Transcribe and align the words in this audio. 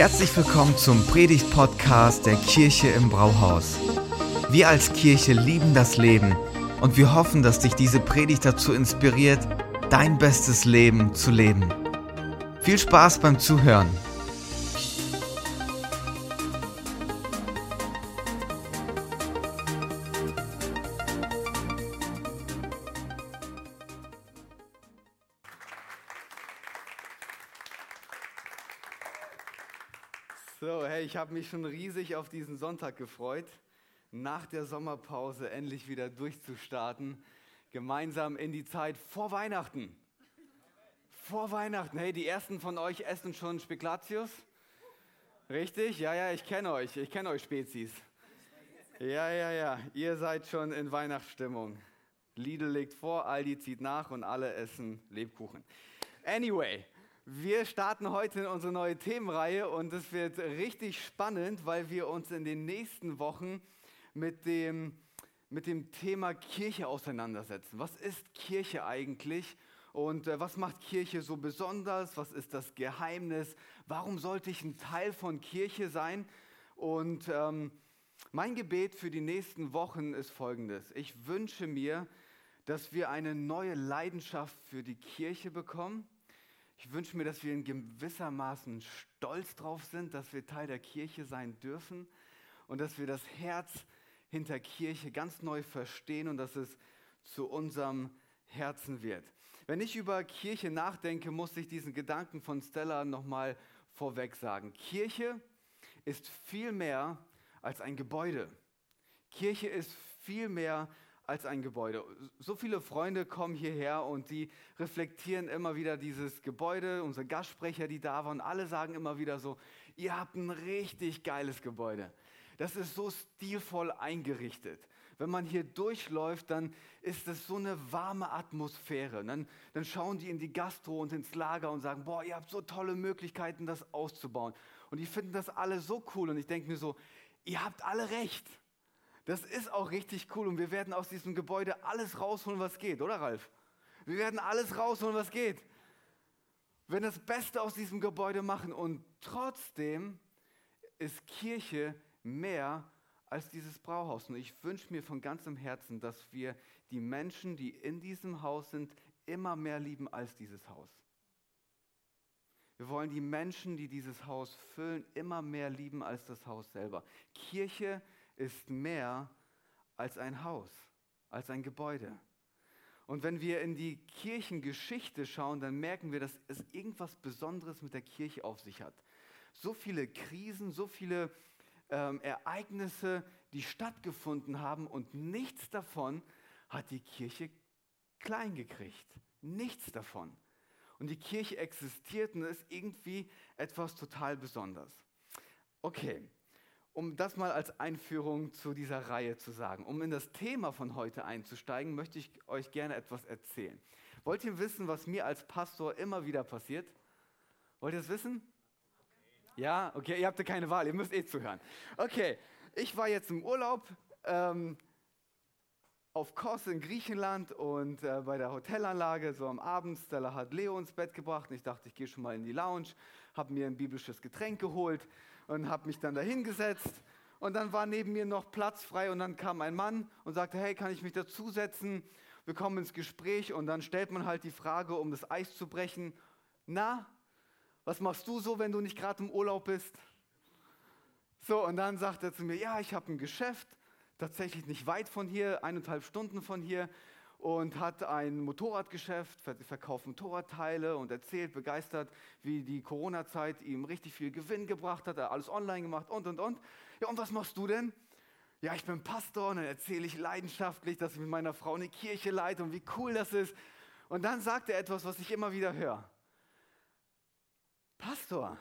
Herzlich 0.00 0.34
willkommen 0.34 0.74
zum 0.78 1.06
Predigt-Podcast 1.08 2.24
der 2.24 2.36
Kirche 2.36 2.88
im 2.88 3.10
Brauhaus. 3.10 3.76
Wir 4.48 4.70
als 4.70 4.94
Kirche 4.94 5.34
lieben 5.34 5.74
das 5.74 5.98
Leben 5.98 6.34
und 6.80 6.96
wir 6.96 7.14
hoffen, 7.14 7.42
dass 7.42 7.58
dich 7.58 7.74
diese 7.74 8.00
Predigt 8.00 8.46
dazu 8.46 8.72
inspiriert, 8.72 9.46
dein 9.90 10.16
bestes 10.16 10.64
Leben 10.64 11.12
zu 11.12 11.30
leben. 11.30 11.68
Viel 12.62 12.78
Spaß 12.78 13.18
beim 13.18 13.38
Zuhören. 13.38 13.88
Schon 31.50 31.64
riesig 31.64 32.14
auf 32.14 32.28
diesen 32.28 32.56
Sonntag 32.56 32.96
gefreut, 32.96 33.46
nach 34.12 34.46
der 34.46 34.64
Sommerpause 34.64 35.50
endlich 35.50 35.88
wieder 35.88 36.08
durchzustarten, 36.08 37.22
gemeinsam 37.72 38.36
in 38.36 38.52
die 38.52 38.64
Zeit 38.64 38.96
vor 38.96 39.32
Weihnachten. 39.32 39.94
Vor 41.10 41.50
Weihnachten, 41.50 41.98
hey, 41.98 42.12
die 42.12 42.26
ersten 42.26 42.60
von 42.60 42.78
euch 42.78 43.00
essen 43.00 43.34
schon 43.34 43.58
Spekulatius? 43.58 44.30
Richtig? 45.48 45.98
Ja, 45.98 46.14
ja, 46.14 46.32
ich 46.32 46.44
kenne 46.44 46.72
euch, 46.72 46.96
ich 46.96 47.10
kenne 47.10 47.30
euch 47.30 47.42
Spezies. 47.42 47.92
Ja, 49.00 49.32
ja, 49.32 49.50
ja, 49.50 49.80
ihr 49.92 50.16
seid 50.16 50.46
schon 50.46 50.72
in 50.72 50.92
Weihnachtsstimmung. 50.92 51.76
Lidl 52.36 52.68
legt 52.68 52.94
vor, 52.94 53.26
Aldi 53.26 53.58
zieht 53.58 53.80
nach 53.80 54.12
und 54.12 54.22
alle 54.22 54.54
essen 54.54 55.02
Lebkuchen. 55.10 55.64
Anyway, 56.24 56.84
wir 57.32 57.64
starten 57.64 58.10
heute 58.10 58.40
in 58.40 58.46
unsere 58.46 58.72
neue 58.72 58.98
Themenreihe 58.98 59.68
und 59.68 59.92
es 59.92 60.10
wird 60.10 60.36
richtig 60.38 61.04
spannend, 61.04 61.64
weil 61.64 61.88
wir 61.88 62.08
uns 62.08 62.32
in 62.32 62.44
den 62.44 62.64
nächsten 62.64 63.20
Wochen 63.20 63.62
mit 64.14 64.46
dem, 64.46 64.98
mit 65.48 65.68
dem 65.68 65.92
Thema 65.92 66.34
Kirche 66.34 66.88
auseinandersetzen. 66.88 67.78
Was 67.78 67.94
ist 67.94 68.34
Kirche 68.34 68.84
eigentlich 68.84 69.56
und 69.92 70.26
äh, 70.26 70.40
was 70.40 70.56
macht 70.56 70.80
Kirche 70.80 71.22
so 71.22 71.36
besonders? 71.36 72.16
Was 72.16 72.32
ist 72.32 72.52
das 72.52 72.74
Geheimnis? 72.74 73.54
Warum 73.86 74.18
sollte 74.18 74.50
ich 74.50 74.64
ein 74.64 74.76
Teil 74.76 75.12
von 75.12 75.40
Kirche 75.40 75.88
sein? 75.88 76.28
Und 76.74 77.30
ähm, 77.32 77.70
mein 78.32 78.56
Gebet 78.56 78.96
für 78.96 79.10
die 79.10 79.20
nächsten 79.20 79.72
Wochen 79.72 80.14
ist 80.14 80.32
folgendes. 80.32 80.90
Ich 80.96 81.28
wünsche 81.28 81.68
mir, 81.68 82.08
dass 82.64 82.92
wir 82.92 83.08
eine 83.08 83.36
neue 83.36 83.74
Leidenschaft 83.74 84.60
für 84.64 84.82
die 84.82 84.96
Kirche 84.96 85.52
bekommen 85.52 86.08
ich 86.82 86.90
wünsche 86.92 87.14
mir, 87.14 87.24
dass 87.24 87.44
wir 87.44 87.52
in 87.52 87.62
gewissermaßen 87.62 88.80
stolz 88.80 89.54
drauf 89.54 89.84
sind, 89.84 90.14
dass 90.14 90.32
wir 90.32 90.46
Teil 90.46 90.66
der 90.66 90.78
Kirche 90.78 91.26
sein 91.26 91.58
dürfen 91.60 92.06
und 92.68 92.80
dass 92.80 92.98
wir 92.98 93.06
das 93.06 93.20
Herz 93.38 93.84
hinter 94.30 94.58
Kirche 94.58 95.10
ganz 95.10 95.42
neu 95.42 95.62
verstehen 95.62 96.26
und 96.26 96.38
dass 96.38 96.56
es 96.56 96.78
zu 97.22 97.46
unserem 97.46 98.08
Herzen 98.46 99.02
wird. 99.02 99.30
Wenn 99.66 99.82
ich 99.82 99.94
über 99.94 100.24
Kirche 100.24 100.70
nachdenke, 100.70 101.30
muss 101.30 101.54
ich 101.58 101.68
diesen 101.68 101.92
Gedanken 101.92 102.40
von 102.40 102.62
Stella 102.62 103.04
nochmal 103.04 103.58
vorweg 103.92 104.34
sagen. 104.34 104.72
Kirche 104.72 105.38
ist 106.06 106.28
viel 106.44 106.72
mehr 106.72 107.18
als 107.60 107.82
ein 107.82 107.94
Gebäude. 107.94 108.50
Kirche 109.30 109.68
ist 109.68 109.94
viel 110.22 110.48
mehr 110.48 110.88
als 111.30 111.46
ein 111.46 111.62
Gebäude. 111.62 112.04
So 112.40 112.56
viele 112.56 112.80
Freunde 112.80 113.24
kommen 113.24 113.54
hierher 113.54 114.04
und 114.04 114.30
die 114.30 114.50
reflektieren 114.80 115.48
immer 115.48 115.76
wieder 115.76 115.96
dieses 115.96 116.42
Gebäude, 116.42 117.04
unsere 117.04 117.24
Gastsprecher, 117.24 117.86
die 117.86 118.00
da 118.00 118.24
waren, 118.24 118.40
alle 118.40 118.66
sagen 118.66 118.94
immer 118.94 119.16
wieder 119.16 119.38
so, 119.38 119.56
ihr 119.94 120.18
habt 120.18 120.34
ein 120.34 120.50
richtig 120.50 121.22
geiles 121.22 121.62
Gebäude. 121.62 122.12
Das 122.58 122.74
ist 122.74 122.96
so 122.96 123.10
stilvoll 123.10 123.92
eingerichtet. 123.92 124.80
Wenn 125.18 125.30
man 125.30 125.46
hier 125.46 125.62
durchläuft, 125.62 126.50
dann 126.50 126.74
ist 127.00 127.28
es 127.28 127.46
so 127.46 127.56
eine 127.56 127.78
warme 127.92 128.32
Atmosphäre. 128.32 129.22
Dann, 129.22 129.46
dann 129.72 129.84
schauen 129.84 130.18
die 130.18 130.30
in 130.30 130.40
die 130.40 130.52
Gastro 130.52 131.00
und 131.00 131.12
ins 131.12 131.32
Lager 131.36 131.70
und 131.70 131.80
sagen, 131.80 132.04
boah, 132.04 132.24
ihr 132.24 132.34
habt 132.34 132.50
so 132.50 132.60
tolle 132.60 132.96
Möglichkeiten, 132.96 133.66
das 133.66 133.86
auszubauen. 133.94 134.52
Und 134.90 134.98
die 134.98 135.06
finden 135.06 135.32
das 135.32 135.48
alle 135.48 135.78
so 135.78 136.02
cool. 136.16 136.30
Und 136.30 136.38
ich 136.38 136.46
denke 136.48 136.68
mir 136.68 136.76
so, 136.76 136.96
ihr 137.44 137.64
habt 137.64 137.84
alle 137.84 138.10
recht. 138.10 138.44
Das 139.24 139.44
ist 139.44 139.72
auch 139.72 139.90
richtig 139.90 140.34
cool 140.34 140.48
und 140.48 140.58
wir 140.58 140.70
werden 140.70 140.92
aus 140.92 141.08
diesem 141.08 141.34
Gebäude 141.34 141.84
alles 141.84 142.18
rausholen, 142.20 142.58
was 142.58 142.78
geht, 142.78 143.02
oder 143.02 143.20
Ralf? 143.20 143.50
Wir 144.06 144.18
werden 144.18 144.38
alles 144.38 144.76
rausholen, 144.76 145.14
was 145.14 145.30
geht. 145.30 145.62
Wir 146.86 146.94
werden 146.94 147.04
das 147.04 147.18
Beste 147.18 147.60
aus 147.62 147.74
diesem 147.74 148.00
Gebäude 148.00 148.42
machen 148.42 148.72
und 148.72 149.04
trotzdem 149.20 150.18
ist 150.98 151.26
Kirche 151.26 151.94
mehr 152.22 152.90
als 153.26 153.48
dieses 153.50 153.78
Brauhaus. 153.78 154.28
Und 154.28 154.36
ich 154.36 154.54
wünsche 154.64 154.92
mir 154.92 155.02
von 155.02 155.20
ganzem 155.20 155.56
Herzen, 155.56 156.00
dass 156.00 156.26
wir 156.32 156.56
die 156.90 157.00
Menschen, 157.00 157.56
die 157.56 157.70
in 157.70 158.00
diesem 158.00 158.42
Haus 158.42 158.70
sind, 158.70 158.92
immer 159.26 159.54
mehr 159.54 159.78
lieben 159.78 160.12
als 160.12 160.34
dieses 160.34 160.68
Haus. 160.68 160.90
Wir 162.76 162.88
wollen 162.88 163.10
die 163.10 163.20
Menschen, 163.20 163.76
die 163.76 163.88
dieses 163.88 164.26
Haus 164.26 164.54
füllen, 164.74 165.04
immer 165.14 165.42
mehr 165.42 165.70
lieben 165.70 166.02
als 166.02 166.24
das 166.24 166.46
Haus 166.46 166.72
selber. 166.72 167.04
Kirche 167.34 167.96
ist 167.96 168.19
ist 168.40 168.70
mehr 168.70 169.30
als 169.96 170.16
ein 170.16 170.42
Haus, 170.42 170.70
als 171.28 171.50
ein 171.50 171.62
Gebäude. 171.62 172.18
Und 173.06 173.22
wenn 173.22 173.40
wir 173.40 173.60
in 173.60 173.74
die 173.74 173.96
Kirchengeschichte 174.06 175.26
schauen, 175.26 175.60
dann 175.60 175.74
merken 175.74 176.10
wir, 176.10 176.20
dass 176.20 176.40
es 176.48 176.64
irgendwas 176.72 177.16
Besonderes 177.16 177.82
mit 177.82 177.92
der 177.92 178.02
Kirche 178.02 178.44
auf 178.44 178.60
sich 178.60 178.80
hat. 178.80 178.94
So 179.52 179.74
viele 179.74 180.08
Krisen, 180.08 180.72
so 180.72 180.86
viele 180.86 181.30
ähm, 181.90 182.20
Ereignisse, 182.22 183.24
die 183.52 183.62
stattgefunden 183.62 184.60
haben 184.60 184.86
und 184.86 185.12
nichts 185.12 185.68
davon 185.70 186.22
hat 186.68 186.90
die 186.90 187.00
Kirche 187.00 187.50
klein 188.20 188.54
gekriegt. 188.54 189.06
Nichts 189.42 189.90
davon. 189.92 190.34
Und 190.98 191.08
die 191.08 191.18
Kirche 191.18 191.58
existiert 191.58 192.34
und 192.34 192.44
ist 192.44 192.64
irgendwie 192.68 193.28
etwas 193.56 193.96
total 193.96 194.36
Besonderes. 194.36 194.92
Okay, 195.82 196.22
um 196.92 197.16
das 197.16 197.36
mal 197.36 197.52
als 197.52 197.78
Einführung 197.78 198.52
zu 198.52 198.74
dieser 198.74 199.08
Reihe 199.08 199.36
zu 199.36 199.52
sagen. 199.52 199.84
Um 199.86 200.02
in 200.02 200.10
das 200.10 200.32
Thema 200.32 200.72
von 200.72 200.94
heute 200.94 201.24
einzusteigen, 201.24 201.94
möchte 201.94 202.18
ich 202.18 202.30
euch 202.48 202.70
gerne 202.70 202.96
etwas 202.96 203.24
erzählen. 203.24 203.80
Wollt 204.24 204.44
ihr 204.44 204.58
wissen, 204.58 204.88
was 204.88 205.06
mir 205.06 205.24
als 205.24 205.46
Pastor 205.46 205.96
immer 205.98 206.26
wieder 206.26 206.44
passiert? 206.44 206.92
Wollt 207.80 207.94
ihr 207.94 208.00
es 208.00 208.08
wissen? 208.08 208.42
Ja, 209.56 209.92
okay, 209.94 210.20
ihr 210.20 210.26
habt 210.26 210.44
keine 210.44 210.68
Wahl, 210.68 210.86
ihr 210.86 210.94
müsst 210.94 211.12
eh 211.12 211.24
zuhören. 211.24 211.60
Okay, 211.96 212.38
ich 212.74 212.96
war 212.96 213.08
jetzt 213.08 213.30
im 213.30 213.42
Urlaub 213.42 213.88
ähm, 214.24 214.76
auf 216.12 216.34
Kos 216.34 216.66
in 216.66 216.80
Griechenland 216.80 217.52
und 217.52 218.02
äh, 218.02 218.22
bei 218.24 218.36
der 218.36 218.52
Hotelanlage, 218.52 219.32
so 219.32 219.46
am 219.46 219.58
Abend, 219.58 219.98
Stella 219.98 220.34
hat 220.34 220.52
Leo 220.52 220.78
ins 220.78 220.92
Bett 220.92 221.14
gebracht 221.14 221.50
und 221.50 221.56
ich 221.56 221.62
dachte, 221.62 221.88
ich 221.88 221.94
gehe 221.94 222.06
schon 222.06 222.22
mal 222.22 222.34
in 222.34 222.42
die 222.42 222.52
Lounge, 222.52 222.88
habe 223.34 223.52
mir 223.52 223.66
ein 223.66 223.76
biblisches 223.76 224.20
Getränk 224.20 224.60
geholt 224.60 225.06
und 225.50 225.68
habe 225.68 225.88
mich 225.88 225.98
dann 225.98 226.14
dahingesetzt. 226.14 227.02
Und 227.40 227.54
dann 227.54 227.72
war 227.72 227.86
neben 227.86 228.12
mir 228.12 228.24
noch 228.24 228.50
Platz 228.50 228.84
frei 228.84 229.10
und 229.10 229.18
dann 229.18 229.36
kam 229.36 229.60
ein 229.62 229.74
Mann 229.74 230.08
und 230.24 230.34
sagte, 230.34 230.58
hey, 230.58 230.74
kann 230.74 230.92
ich 230.92 231.02
mich 231.02 231.12
dazusetzen? 231.12 232.04
Wir 232.44 232.54
kommen 232.54 232.78
ins 232.78 232.92
Gespräch 232.92 233.52
und 233.52 233.66
dann 233.66 233.82
stellt 233.82 234.12
man 234.12 234.26
halt 234.26 234.44
die 234.44 234.50
Frage, 234.52 234.94
um 234.94 235.10
das 235.10 235.28
Eis 235.30 235.54
zu 235.56 235.66
brechen, 235.66 236.12
na, 236.66 237.06
was 237.84 238.00
machst 238.00 238.28
du 238.28 238.40
so, 238.40 238.58
wenn 238.58 238.72
du 238.72 238.80
nicht 238.80 238.96
gerade 238.96 239.24
im 239.24 239.30
Urlaub 239.30 239.64
bist? 239.64 239.98
So, 241.40 241.66
und 241.66 241.76
dann 241.76 241.98
sagt 241.98 242.22
er 242.22 242.32
zu 242.32 242.44
mir, 242.44 242.56
ja, 242.56 242.78
ich 242.78 242.94
habe 242.94 243.10
ein 243.12 243.18
Geschäft, 243.18 243.66
tatsächlich 244.18 244.66
nicht 244.66 244.86
weit 244.86 245.08
von 245.08 245.26
hier, 245.26 245.64
eineinhalb 245.64 246.04
Stunden 246.04 246.42
von 246.42 246.62
hier 246.62 246.88
und 247.40 247.78
hat 247.78 248.02
ein 248.02 248.40
Motorradgeschäft, 248.40 249.38
verkauft 249.62 250.06
Motorradteile 250.06 250.96
und 250.96 251.10
erzählt 251.10 251.54
begeistert, 251.54 252.10
wie 252.42 252.62
die 252.62 252.82
Corona-Zeit 252.82 253.62
ihm 253.62 253.84
richtig 253.84 254.14
viel 254.14 254.30
Gewinn 254.30 254.66
gebracht 254.66 255.06
hat, 255.06 255.16
er 255.16 255.32
alles 255.32 255.48
online 255.48 255.82
gemacht 255.82 256.10
und 256.10 256.26
und 256.26 256.38
und. 256.38 256.58
Ja, 257.00 257.08
und 257.08 257.18
was 257.18 257.30
machst 257.30 257.56
du 257.56 257.66
denn? 257.66 257.92
Ja, 258.60 258.74
ich 258.74 258.84
bin 258.84 259.02
Pastor 259.02 259.50
und 259.50 259.56
dann 259.56 259.64
erzähle 259.64 260.06
ich 260.06 260.18
leidenschaftlich, 260.18 260.98
dass 260.98 261.12
ich 261.12 261.18
mit 261.18 261.30
meiner 261.30 261.54
Frau 261.54 261.74
eine 261.74 261.88
Kirche 261.88 262.30
leite 262.30 262.62
und 262.62 262.72
wie 262.72 262.82
cool 262.96 263.14
das 263.14 263.32
ist. 263.32 263.54
Und 264.10 264.22
dann 264.22 264.42
sagt 264.42 264.68
er 264.68 264.78
etwas, 264.78 265.04
was 265.04 265.18
ich 265.18 265.30
immer 265.30 265.50
wieder 265.52 265.72
höre. 265.72 266.10
Pastor, 267.96 268.58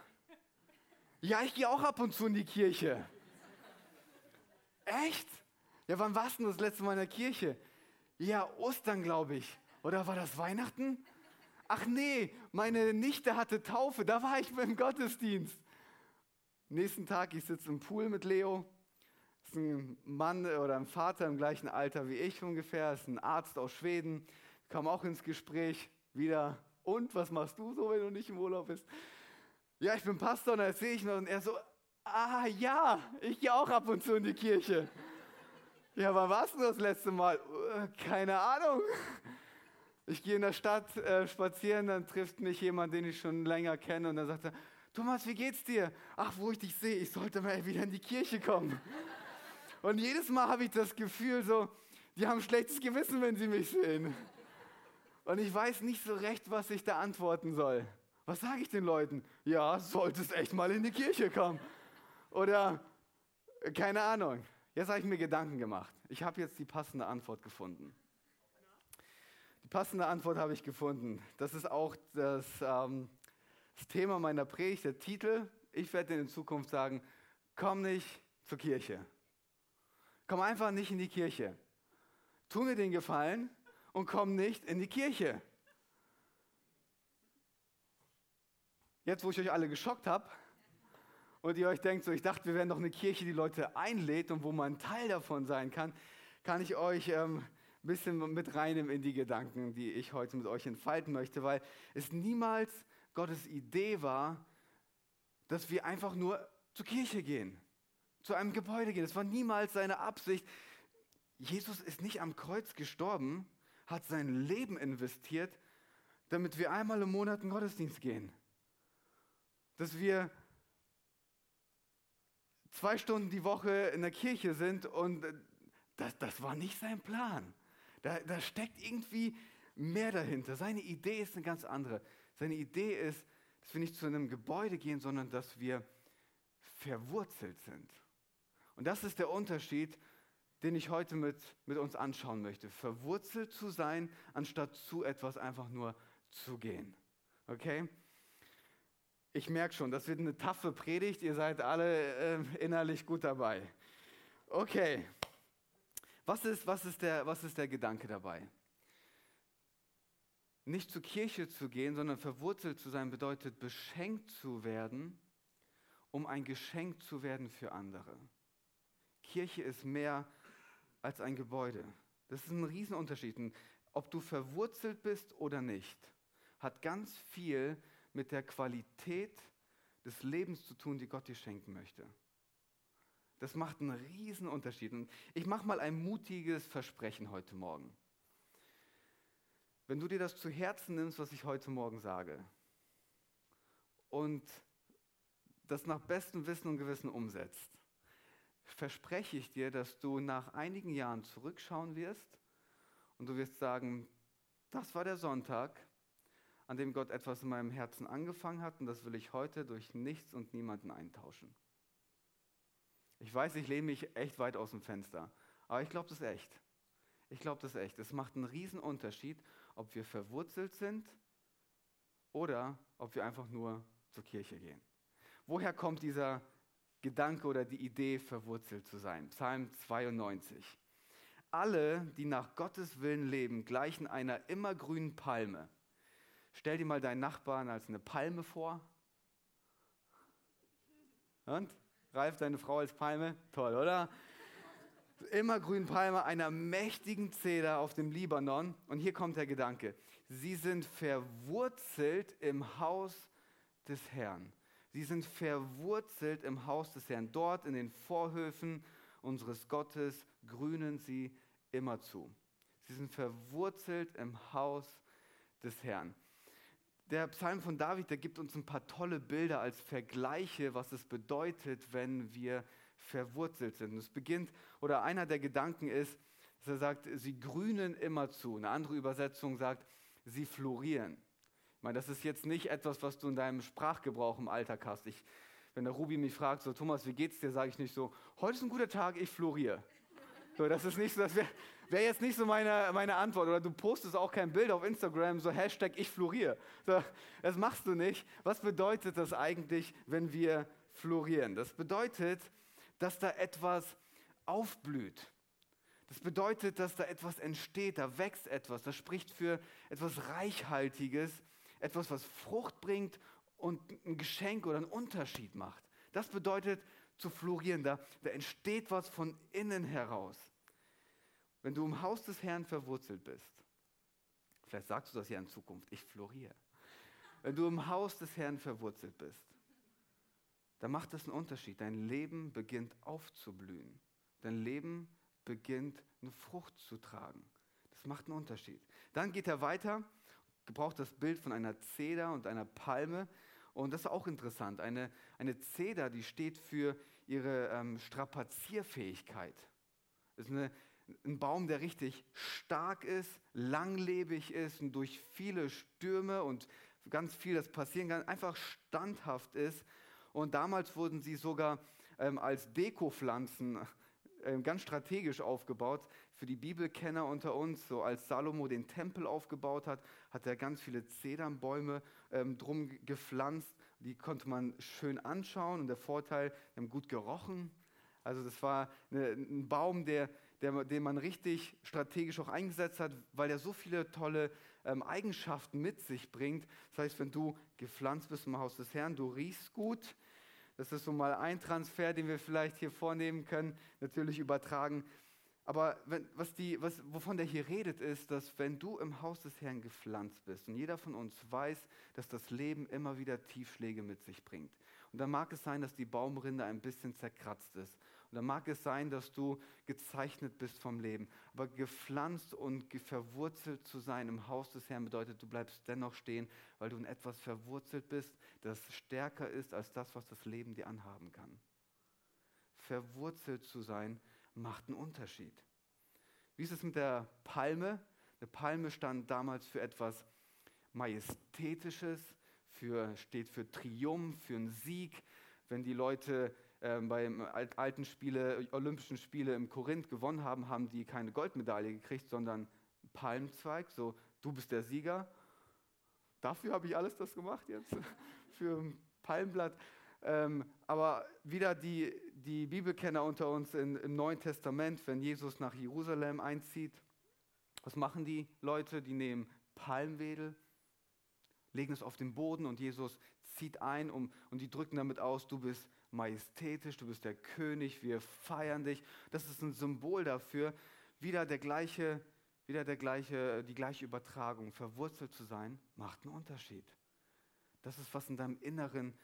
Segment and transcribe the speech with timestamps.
[1.19, 3.05] ja, ich gehe auch ab und zu in die Kirche.
[4.85, 5.27] Echt?
[5.87, 7.57] Ja, wann warst du das letzte Mal in der Kirche?
[8.21, 9.57] Ja, Ostern, glaube ich.
[9.81, 10.97] Oder war das Weihnachten?
[11.69, 15.57] Ach nee, meine Nichte hatte Taufe, da war ich beim Gottesdienst.
[16.67, 18.65] Nächsten Tag, ich sitze im Pool mit Leo.
[19.45, 23.19] Das ist ein Mann oder ein Vater im gleichen Alter wie ich ungefähr, ist ein
[23.19, 24.27] Arzt aus Schweden,
[24.67, 26.57] kam auch ins Gespräch wieder.
[26.83, 28.85] Und was machst du so, wenn du nicht im Urlaub bist?
[29.79, 31.57] Ja, ich bin Pastor und da sehe ich noch und er so,
[32.03, 34.89] ah ja, ich gehe auch ab und zu in die Kirche.
[35.99, 37.35] Ja, wann warst du das letzte Mal?
[37.35, 38.81] Äh, keine Ahnung.
[40.07, 43.75] Ich gehe in der Stadt äh, spazieren, dann trifft mich jemand, den ich schon länger
[43.75, 44.53] kenne und dann sagt er,
[44.93, 45.91] Thomas, wie geht's dir?
[46.15, 48.79] Ach, wo ich dich sehe, ich sollte mal wieder in die Kirche kommen.
[49.81, 51.67] Und jedes Mal habe ich das Gefühl so,
[52.15, 54.15] die haben schlechtes Gewissen, wenn sie mich sehen.
[55.25, 57.85] Und ich weiß nicht so recht, was ich da antworten soll.
[58.25, 59.21] Was sage ich den Leuten?
[59.43, 61.59] Ja, solltest echt mal in die Kirche kommen.
[62.31, 62.79] Oder
[63.73, 64.41] keine Ahnung.
[64.79, 65.93] Jetzt habe ich mir Gedanken gemacht.
[66.07, 67.93] Ich habe jetzt die passende Antwort gefunden.
[69.61, 71.21] Die passende Antwort habe ich gefunden.
[71.35, 73.09] Das ist auch das, ähm,
[73.75, 75.51] das Thema meiner Predigt, der Titel.
[75.73, 77.03] Ich werde in Zukunft sagen,
[77.57, 78.07] komm nicht
[78.45, 79.05] zur Kirche.
[80.27, 81.57] Komm einfach nicht in die Kirche.
[82.47, 83.49] Tu mir den Gefallen
[83.91, 85.41] und komm nicht in die Kirche.
[89.03, 90.29] Jetzt, wo ich euch alle geschockt habe,
[91.41, 94.31] und ihr euch denkt, so, ich dachte, wir wären doch eine Kirche, die Leute einlädt
[94.31, 95.93] und wo man Teil davon sein kann,
[96.43, 97.37] kann ich euch ähm,
[97.83, 101.61] ein bisschen mit reinnehmen in die Gedanken, die ich heute mit euch entfalten möchte, weil
[101.93, 104.45] es niemals Gottes Idee war,
[105.47, 107.59] dass wir einfach nur zur Kirche gehen,
[108.21, 109.03] zu einem Gebäude gehen.
[109.03, 110.45] Es war niemals seine Absicht.
[111.37, 113.49] Jesus ist nicht am Kreuz gestorben,
[113.87, 115.57] hat sein Leben investiert,
[116.27, 118.31] damit wir einmal im Monat in Gottesdienst gehen.
[119.77, 120.29] Dass wir
[122.71, 125.33] zwei Stunden die Woche in der Kirche sind und äh,
[125.97, 127.53] das, das war nicht sein Plan.
[128.01, 129.35] Da, da steckt irgendwie
[129.75, 130.55] mehr dahinter.
[130.55, 132.01] Seine Idee ist eine ganz andere.
[132.35, 133.25] Seine Idee ist,
[133.61, 135.85] dass wir nicht zu einem Gebäude gehen, sondern dass wir
[136.77, 137.91] verwurzelt sind.
[138.75, 139.97] Und das ist der Unterschied,
[140.63, 142.69] den ich heute mit, mit uns anschauen möchte.
[142.69, 145.95] Verwurzelt zu sein, anstatt zu etwas einfach nur
[146.29, 146.95] zu gehen.
[147.47, 147.87] Okay?
[149.31, 151.21] Ich merke schon, das wird eine taffe Predigt.
[151.21, 153.61] Ihr seid alle äh, innerlich gut dabei.
[154.47, 155.05] Okay.
[156.25, 158.47] Was ist, was, ist der, was ist der Gedanke dabei?
[160.65, 165.19] Nicht zur Kirche zu gehen, sondern verwurzelt zu sein, bedeutet beschenkt zu werden,
[166.11, 168.15] um ein Geschenk zu werden für andere.
[169.21, 170.27] Kirche ist mehr
[171.03, 171.83] als ein Gebäude.
[172.29, 173.53] Das ist ein Riesenunterschied.
[173.93, 175.99] Ob du verwurzelt bist oder nicht,
[176.59, 177.83] hat ganz viel mit
[178.13, 179.41] mit der Qualität
[180.05, 182.07] des Lebens zu tun, die Gott dir schenken möchte.
[183.39, 184.91] Das macht einen riesen Unterschied.
[184.91, 187.95] Und ich mache mal ein mutiges Versprechen heute Morgen.
[189.87, 192.43] Wenn du dir das zu Herzen nimmst, was ich heute Morgen sage,
[194.09, 194.43] und
[195.67, 197.71] das nach bestem Wissen und Gewissen umsetzt,
[198.63, 202.39] verspreche ich dir, dass du nach einigen Jahren zurückschauen wirst
[203.17, 204.07] und du wirst sagen,
[204.71, 205.79] das war der Sonntag,
[206.69, 209.95] an dem Gott etwas in meinem Herzen angefangen hat und das will ich heute durch
[209.95, 211.51] nichts und niemanden eintauschen.
[213.17, 215.31] Ich weiß, ich lehne mich echt weit aus dem Fenster,
[215.67, 216.61] aber ich glaube das echt.
[217.29, 217.97] Ich glaube das echt.
[217.97, 219.43] Es macht einen riesen Unterschied,
[219.73, 221.11] ob wir verwurzelt sind
[222.33, 224.79] oder ob wir einfach nur zur Kirche gehen.
[225.47, 226.39] Woher kommt dieser
[227.01, 229.27] Gedanke oder die Idee, verwurzelt zu sein?
[229.29, 230.79] Psalm 92.
[231.49, 235.67] Alle, die nach Gottes Willen leben, gleichen einer immergrünen Palme
[236.53, 238.79] Stell dir mal deinen Nachbarn als eine Palme vor.
[241.45, 241.73] Und?
[242.13, 243.35] Ralf, deine Frau als Palme?
[243.51, 244.09] Toll, oder?
[245.31, 248.75] Immergrün Palme einer mächtigen Zeder auf dem Libanon.
[248.87, 249.95] Und hier kommt der Gedanke.
[250.27, 253.29] Sie sind verwurzelt im Haus
[253.87, 254.51] des Herrn.
[254.91, 257.31] Sie sind verwurzelt im Haus des Herrn.
[257.31, 258.83] Dort in den Vorhöfen
[259.21, 261.31] unseres Gottes grünen sie
[261.71, 262.33] immerzu.
[262.83, 264.99] Sie sind verwurzelt im Haus
[265.63, 266.15] des Herrn.
[267.09, 271.03] Der Psalm von David, der gibt uns ein paar tolle Bilder als Vergleiche, was es
[271.03, 272.63] bedeutet, wenn wir
[272.97, 273.97] verwurzelt sind.
[273.97, 276.19] es beginnt, oder einer der Gedanken ist,
[276.59, 278.57] dass er sagt, sie grünen immerzu.
[278.57, 279.87] Eine andere Übersetzung sagt,
[280.25, 281.17] sie florieren.
[281.77, 285.07] Ich meine, das ist jetzt nicht etwas, was du in deinem Sprachgebrauch im Alltag hast.
[285.07, 285.23] Ich,
[285.73, 288.57] wenn der Ruby mich fragt, so Thomas, wie geht's dir, sage ich nicht so, heute
[288.57, 289.83] ist ein guter Tag, ich floriere.
[290.55, 291.33] So, das ist nicht so, das
[291.89, 293.47] wäre wär jetzt nicht so meine, meine Antwort.
[293.47, 296.57] Oder du postest auch kein Bild auf Instagram, so Hashtag ich floriere.
[296.85, 297.03] So,
[297.41, 298.25] das machst du nicht.
[298.43, 301.55] Was bedeutet das eigentlich, wenn wir florieren?
[301.55, 302.41] Das bedeutet,
[302.99, 303.95] dass da etwas
[304.45, 305.31] aufblüht.
[306.07, 308.81] Das bedeutet, dass da etwas entsteht, da wächst etwas.
[308.81, 311.31] Das spricht für etwas Reichhaltiges,
[311.79, 313.19] etwas, was Frucht bringt
[313.57, 315.83] und ein Geschenk oder einen Unterschied macht.
[316.11, 316.81] Das bedeutet
[317.17, 317.83] zu florieren.
[317.83, 320.48] Da, da entsteht was von innen heraus.
[321.61, 323.51] Wenn du im Haus des Herrn verwurzelt bist,
[324.67, 326.55] vielleicht sagst du das ja in Zukunft, ich floriere.
[327.41, 329.49] Wenn du im Haus des Herrn verwurzelt bist,
[330.79, 331.79] dann macht das einen Unterschied.
[331.81, 333.99] Dein Leben beginnt aufzublühen.
[334.41, 335.09] Dein Leben
[335.43, 337.43] beginnt eine Frucht zu tragen.
[337.91, 338.81] Das macht einen Unterschied.
[339.13, 340.03] Dann geht er weiter,
[340.65, 343.27] gebraucht das Bild von einer Zeder und einer Palme.
[343.73, 344.79] Und das ist auch interessant.
[344.79, 346.95] Eine, eine Zeder, die steht für
[347.27, 349.55] ihre ähm, Strapazierfähigkeit.
[350.37, 350.71] Ist eine,
[351.25, 356.67] ein Baum, der richtig stark ist, langlebig ist und durch viele Stürme und
[357.09, 359.85] ganz viel, das passieren kann, einfach standhaft ist.
[360.31, 361.79] Und damals wurden sie sogar
[362.19, 363.79] ähm, als Dekopflanzen
[364.43, 366.05] äh, ganz strategisch aufgebaut.
[366.35, 370.01] Für die Bibelkenner unter uns, so als Salomo den Tempel aufgebaut hat,
[370.31, 372.01] hat er ganz viele Zedernbäume
[372.31, 373.75] ähm, drum gepflanzt.
[373.99, 377.71] Die konnte man schön anschauen und der Vorteil, die haben gut gerochen.
[378.23, 380.29] Also das war eine, ein Baum, der,
[380.61, 384.51] der, den man richtig strategisch auch eingesetzt hat, weil er so viele tolle
[384.85, 386.67] ähm, Eigenschaften mit sich bringt.
[386.91, 390.15] Das heißt, wenn du gepflanzt bist im Haus des Herrn, du riechst gut.
[390.77, 395.03] Das ist so mal ein Transfer, den wir vielleicht hier vornehmen können, natürlich übertragen.
[395.65, 399.41] Aber wenn, was die, was, wovon der hier redet, ist, dass wenn du im Haus
[399.41, 404.01] des Herrn gepflanzt bist und jeder von uns weiß, dass das Leben immer wieder Tiefschläge
[404.01, 404.71] mit sich bringt.
[405.11, 407.95] Und dann mag es sein, dass die Baumrinde ein bisschen zerkratzt ist
[408.31, 411.27] und dann mag es sein, dass du gezeichnet bist vom Leben.
[411.53, 416.47] Aber gepflanzt und verwurzelt zu sein im Haus des Herrn bedeutet, du bleibst dennoch stehen,
[416.77, 420.85] weil du in etwas verwurzelt bist, das stärker ist als das, was das Leben dir
[420.85, 421.59] anhaben kann.
[422.77, 424.19] Verwurzelt zu sein
[424.53, 425.65] macht einen Unterschied.
[426.55, 427.99] Wie ist es mit der Palme?
[428.39, 430.23] Eine Palme stand damals für etwas
[430.93, 432.35] Majestätisches,
[432.69, 435.23] für, steht für Triumph, für einen Sieg.
[435.67, 437.41] Wenn die Leute äh, beim
[437.75, 442.67] alten Spiele, Olympischen Spiele im Korinth gewonnen haben, haben die keine Goldmedaille gekriegt, sondern
[443.13, 445.27] Palmzweig, so du bist der Sieger.
[446.41, 447.93] Dafür habe ich alles das gemacht jetzt,
[448.53, 449.77] für ein Palmblatt.
[450.21, 455.73] Ähm, aber wieder die, die Bibelkenner unter uns in, im Neuen Testament, wenn Jesus nach
[455.73, 457.01] Jerusalem einzieht,
[457.83, 459.01] was machen die Leute?
[459.01, 460.55] Die nehmen Palmwedel,
[461.73, 463.17] legen es auf den Boden und Jesus
[463.55, 468.03] zieht ein um, und die drücken damit aus, du bist majestätisch, du bist der König,
[468.03, 469.03] wir feiern dich.
[469.31, 470.73] Das ist ein Symbol dafür,
[471.19, 472.21] wieder der gleiche,
[472.65, 474.71] wieder der gleiche, die gleiche Übertragung.
[474.71, 476.85] Verwurzelt zu sein, macht einen Unterschied.
[477.81, 479.17] Das ist, was in deinem Inneren,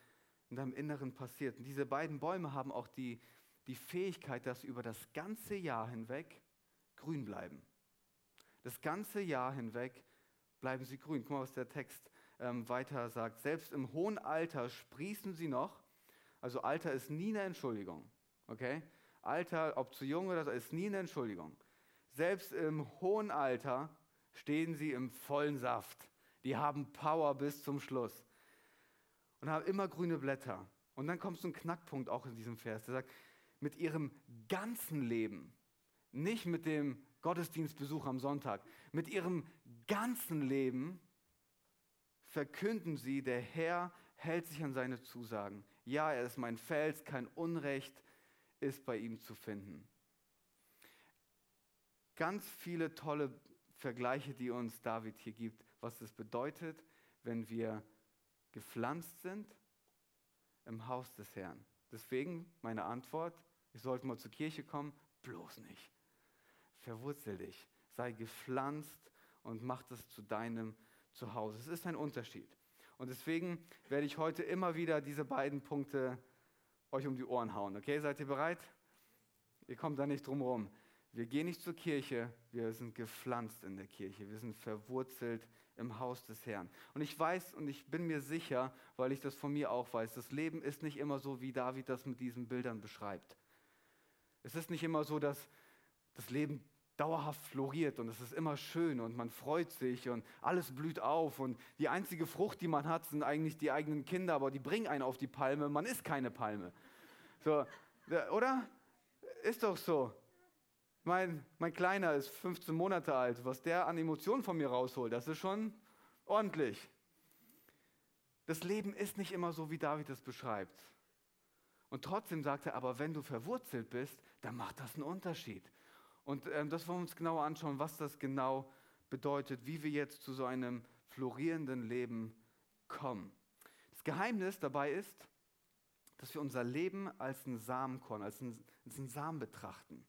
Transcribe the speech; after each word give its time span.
in 0.50 0.58
deinem 0.58 0.74
Inneren 0.74 1.14
passiert. 1.14 1.58
Und 1.58 1.64
diese 1.64 1.86
beiden 1.86 2.20
Bäume 2.20 2.54
haben 2.54 2.72
auch 2.72 2.88
die, 2.88 3.22
die 3.68 3.76
Fähigkeit, 3.76 4.46
dass 4.46 4.62
sie 4.62 4.68
über 4.68 4.84
das 4.84 5.12
ganze 5.14 5.56
Jahr 5.56 5.90
hinweg 5.90 6.42
grün 6.96 7.26
bleiben. 7.26 7.66
Das 8.64 8.82
ganze 8.82 9.22
Jahr 9.22 9.54
hinweg 9.54 10.04
bleiben 10.62 10.86
sie 10.86 10.98
grün. 10.98 11.24
Guck 11.24 11.32
mal, 11.32 11.42
was 11.42 11.54
der 11.54 11.70
Text 11.70 12.10
ähm, 12.40 12.68
weiter 12.70 13.10
sagt. 13.10 13.40
Selbst 13.42 13.74
im 13.74 13.92
hohen 13.94 14.18
Alter 14.18 14.70
sprießen 14.70 15.34
sie 15.34 15.48
noch 15.48 15.85
also 16.46 16.62
Alter 16.62 16.94
ist 16.94 17.10
nie 17.10 17.30
eine 17.30 17.42
Entschuldigung. 17.42 18.08
Okay? 18.46 18.84
Alter, 19.24 19.78
ob 19.78 19.96
zu 19.96 20.06
jung 20.06 20.28
oder 20.28 20.46
so, 20.46 20.52
ist 20.52 20.72
nie 20.74 20.86
eine 20.86 21.00
Entschuldigung. 21.00 21.58
Selbst 22.12 22.54
im 22.54 22.86
hohen 23.02 23.32
Alter 23.32 23.90
stehen 24.32 24.76
sie 24.76 24.92
im 24.92 25.10
vollen 25.10 25.58
Saft. 25.58 26.08
Die 26.44 26.56
haben 26.56 26.94
Power 26.94 27.34
bis 27.34 27.64
zum 27.64 27.80
Schluss 27.80 28.28
und 29.42 29.50
haben 29.50 29.66
immer 29.66 29.88
grüne 29.88 30.20
Blätter. 30.20 30.70
Und 30.94 31.08
dann 31.08 31.18
kommt 31.18 31.40
so 31.40 31.48
ein 31.48 31.54
Knackpunkt 31.54 32.10
auch 32.10 32.28
in 32.28 32.36
diesem 32.36 32.58
Vers. 32.58 32.86
Der 32.86 32.94
sagt, 32.94 33.10
mit 33.60 33.76
ihrem 33.78 34.12
ganzen 34.48 35.02
Leben, 35.02 35.52
nicht 36.12 36.46
mit 36.46 36.68
dem 36.68 37.04
Gottesdienstbesuch 37.24 38.06
am 38.06 38.20
Sonntag, 38.20 38.62
mit 38.92 39.08
ihrem 39.08 39.48
ganzen 39.88 40.44
Leben 40.44 41.00
verkünden 42.28 42.98
sie, 42.98 43.24
der 43.24 43.42
Herr 43.42 43.92
hält 44.16 44.46
sich 44.46 44.64
an 44.64 44.74
seine 44.74 45.02
Zusagen. 45.02 45.66
Ja, 45.86 46.12
er 46.12 46.24
ist 46.24 46.38
mein 46.38 46.58
Fels, 46.58 47.04
kein 47.06 47.28
Unrecht 47.28 48.04
ist 48.60 48.86
bei 48.86 48.98
ihm 48.98 49.20
zu 49.20 49.36
finden. 49.36 49.88
Ganz 52.16 52.48
viele 52.50 52.96
tolle 52.96 53.32
Vergleiche, 53.78 54.34
die 54.34 54.50
uns 54.50 54.82
David 54.82 55.18
hier 55.20 55.34
gibt, 55.34 55.64
was 55.82 56.02
es 56.02 56.12
bedeutet, 56.12 56.84
wenn 57.24 57.48
wir 57.50 57.84
gepflanzt 58.52 59.22
sind 59.22 59.56
im 60.66 60.88
Haus 60.88 61.14
des 61.14 61.36
Herrn. 61.36 61.64
Deswegen 61.92 62.52
meine 62.62 62.84
Antwort, 62.86 63.40
ich 63.74 63.82
sollte 63.82 64.08
mal 64.08 64.18
zur 64.18 64.32
Kirche 64.32 64.64
kommen, 64.64 64.94
bloß 65.22 65.60
nicht. 65.60 65.92
Verwurzel 66.80 67.38
dich, 67.38 67.68
sei 67.92 68.12
gepflanzt 68.12 69.12
und 69.44 69.62
mach 69.62 69.84
das 69.84 70.08
zu 70.10 70.22
deinem 70.22 70.76
Zuhause. 71.12 71.58
Es 71.60 71.68
ist 71.68 71.86
ein 71.86 71.96
Unterschied. 71.96 72.58
Und 72.98 73.10
deswegen 73.10 73.64
werde 73.90 74.06
ich 74.06 74.18
heute 74.18 74.44
immer 74.44 74.76
wieder 74.76 75.02
diese 75.02 75.26
beiden 75.26 75.62
Punkte 75.62 76.18
euch 76.92 77.08
um 77.08 77.16
die 77.16 77.26
Ohren 77.26 77.54
hauen. 77.54 77.76
Okay, 77.76 78.00
seid 78.00 78.20
ihr 78.20 78.26
bereit? 78.26 78.60
Ihr 79.68 79.76
kommt 79.76 80.00
da 80.00 80.08
nicht 80.08 80.26
drum 80.26 80.42
rum. 80.42 80.70
Wir 81.12 81.26
gehen 81.26 81.46
nicht 81.46 81.62
zur 81.62 81.74
Kirche, 81.74 82.32
wir 82.52 82.74
sind 82.74 82.94
gepflanzt 82.94 83.64
in 83.64 83.78
der 83.78 83.88
Kirche, 83.88 84.30
wir 84.30 84.38
sind 84.38 84.56
verwurzelt 84.58 85.48
im 85.78 85.98
Haus 86.00 86.26
des 86.26 86.46
Herrn. 86.46 86.70
Und 86.94 87.02
ich 87.02 87.18
weiß 87.18 87.54
und 87.54 87.70
ich 87.70 87.86
bin 87.86 88.06
mir 88.06 88.20
sicher, 88.20 88.74
weil 88.98 89.14
ich 89.14 89.22
das 89.22 89.34
von 89.34 89.54
mir 89.54 89.72
auch 89.72 89.94
weiß, 89.94 90.14
das 90.14 90.32
Leben 90.32 90.62
ist 90.62 90.84
nicht 90.84 90.98
immer 90.98 91.20
so, 91.20 91.40
wie 91.40 91.54
David 91.54 91.88
das 91.88 92.06
mit 92.06 92.20
diesen 92.20 92.48
Bildern 92.48 92.82
beschreibt. 92.82 93.38
Es 94.44 94.56
ist 94.56 94.70
nicht 94.70 94.84
immer 94.84 95.04
so, 95.06 95.18
dass 95.18 95.50
das 96.16 96.30
Leben 96.30 96.64
dauerhaft 96.98 97.42
floriert 97.46 98.00
und 98.00 98.08
es 98.08 98.22
ist 98.22 98.34
immer 98.34 98.56
schön 98.56 99.00
und 99.00 99.18
man 99.18 99.30
freut 99.30 99.72
sich 99.72 100.10
und 100.10 100.26
alles 100.42 100.74
blüht 100.74 101.00
auf 101.00 101.40
und 101.40 101.60
die 101.78 101.90
einzige 101.90 102.26
Frucht, 102.26 102.62
die 102.62 102.68
man 102.68 102.88
hat, 102.88 103.06
sind 103.06 103.24
eigentlich 103.24 103.58
die 103.58 103.72
eigenen 103.72 104.06
Kinder, 104.06 104.36
aber 104.36 104.52
die 104.52 104.60
bringen 104.60 104.88
einen 104.88 105.02
auf 105.02 105.18
die 105.18 105.28
Palme, 105.28 105.68
man 105.70 105.86
ist 105.86 106.04
keine 106.04 106.32
Palme. 106.32 106.72
So, 107.44 107.66
oder? 108.32 108.68
Ist 109.44 109.64
doch 109.64 109.78
so. 109.78 110.14
Mein, 111.04 111.46
mein 111.60 111.74
Kleiner 111.74 112.14
ist 112.14 112.30
15 112.30 112.74
Monate 112.74 113.14
alt, 113.14 113.44
was 113.44 113.62
der 113.62 113.88
an 113.88 113.98
Emotionen 113.98 114.42
von 114.42 114.58
mir 114.58 114.70
rausholt, 114.70 115.14
das 115.14 115.28
ist 115.28 115.38
schon 115.38 115.74
ordentlich. 116.26 116.90
Das 118.46 118.64
Leben 118.64 118.94
ist 118.94 119.18
nicht 119.18 119.32
immer 119.32 119.54
so, 119.54 119.70
wie 119.70 119.78
David 119.78 120.10
es 120.10 120.22
beschreibt. 120.22 120.84
Und 121.90 122.04
trotzdem 122.04 122.44
sagt 122.44 122.66
er, 122.66 122.76
aber 122.76 123.00
wenn 123.00 123.14
du 123.14 123.22
verwurzelt 123.22 123.90
bist, 123.90 124.22
dann 124.42 124.56
macht 124.56 124.80
das 124.80 124.96
einen 124.96 125.04
Unterschied. 125.04 125.72
Und 126.26 126.48
ähm, 126.52 126.70
das 126.70 126.88
wollen 126.88 127.00
wir 127.00 127.04
uns 127.04 127.16
genauer 127.16 127.44
anschauen, 127.44 127.80
was 127.80 127.98
das 127.98 128.20
genau 128.20 128.70
bedeutet, 129.10 129.66
wie 129.66 129.82
wir 129.84 129.92
jetzt 129.92 130.24
zu 130.24 130.34
so 130.34 130.46
einem 130.46 130.84
florierenden 131.08 131.88
Leben 131.88 132.36
kommen. 132.88 133.32
Das 133.92 134.04
Geheimnis 134.04 134.60
dabei 134.60 134.92
ist, 134.92 135.28
dass 136.18 136.34
wir 136.34 136.42
unser 136.42 136.64
Leben 136.64 137.10
als 137.20 137.46
ein 137.46 137.60
Samenkorn, 137.60 138.22
als 138.22 138.42
ein, 138.42 138.64
als 138.86 138.98
ein 138.98 139.08
Samen 139.08 139.40
betrachten. 139.40 140.06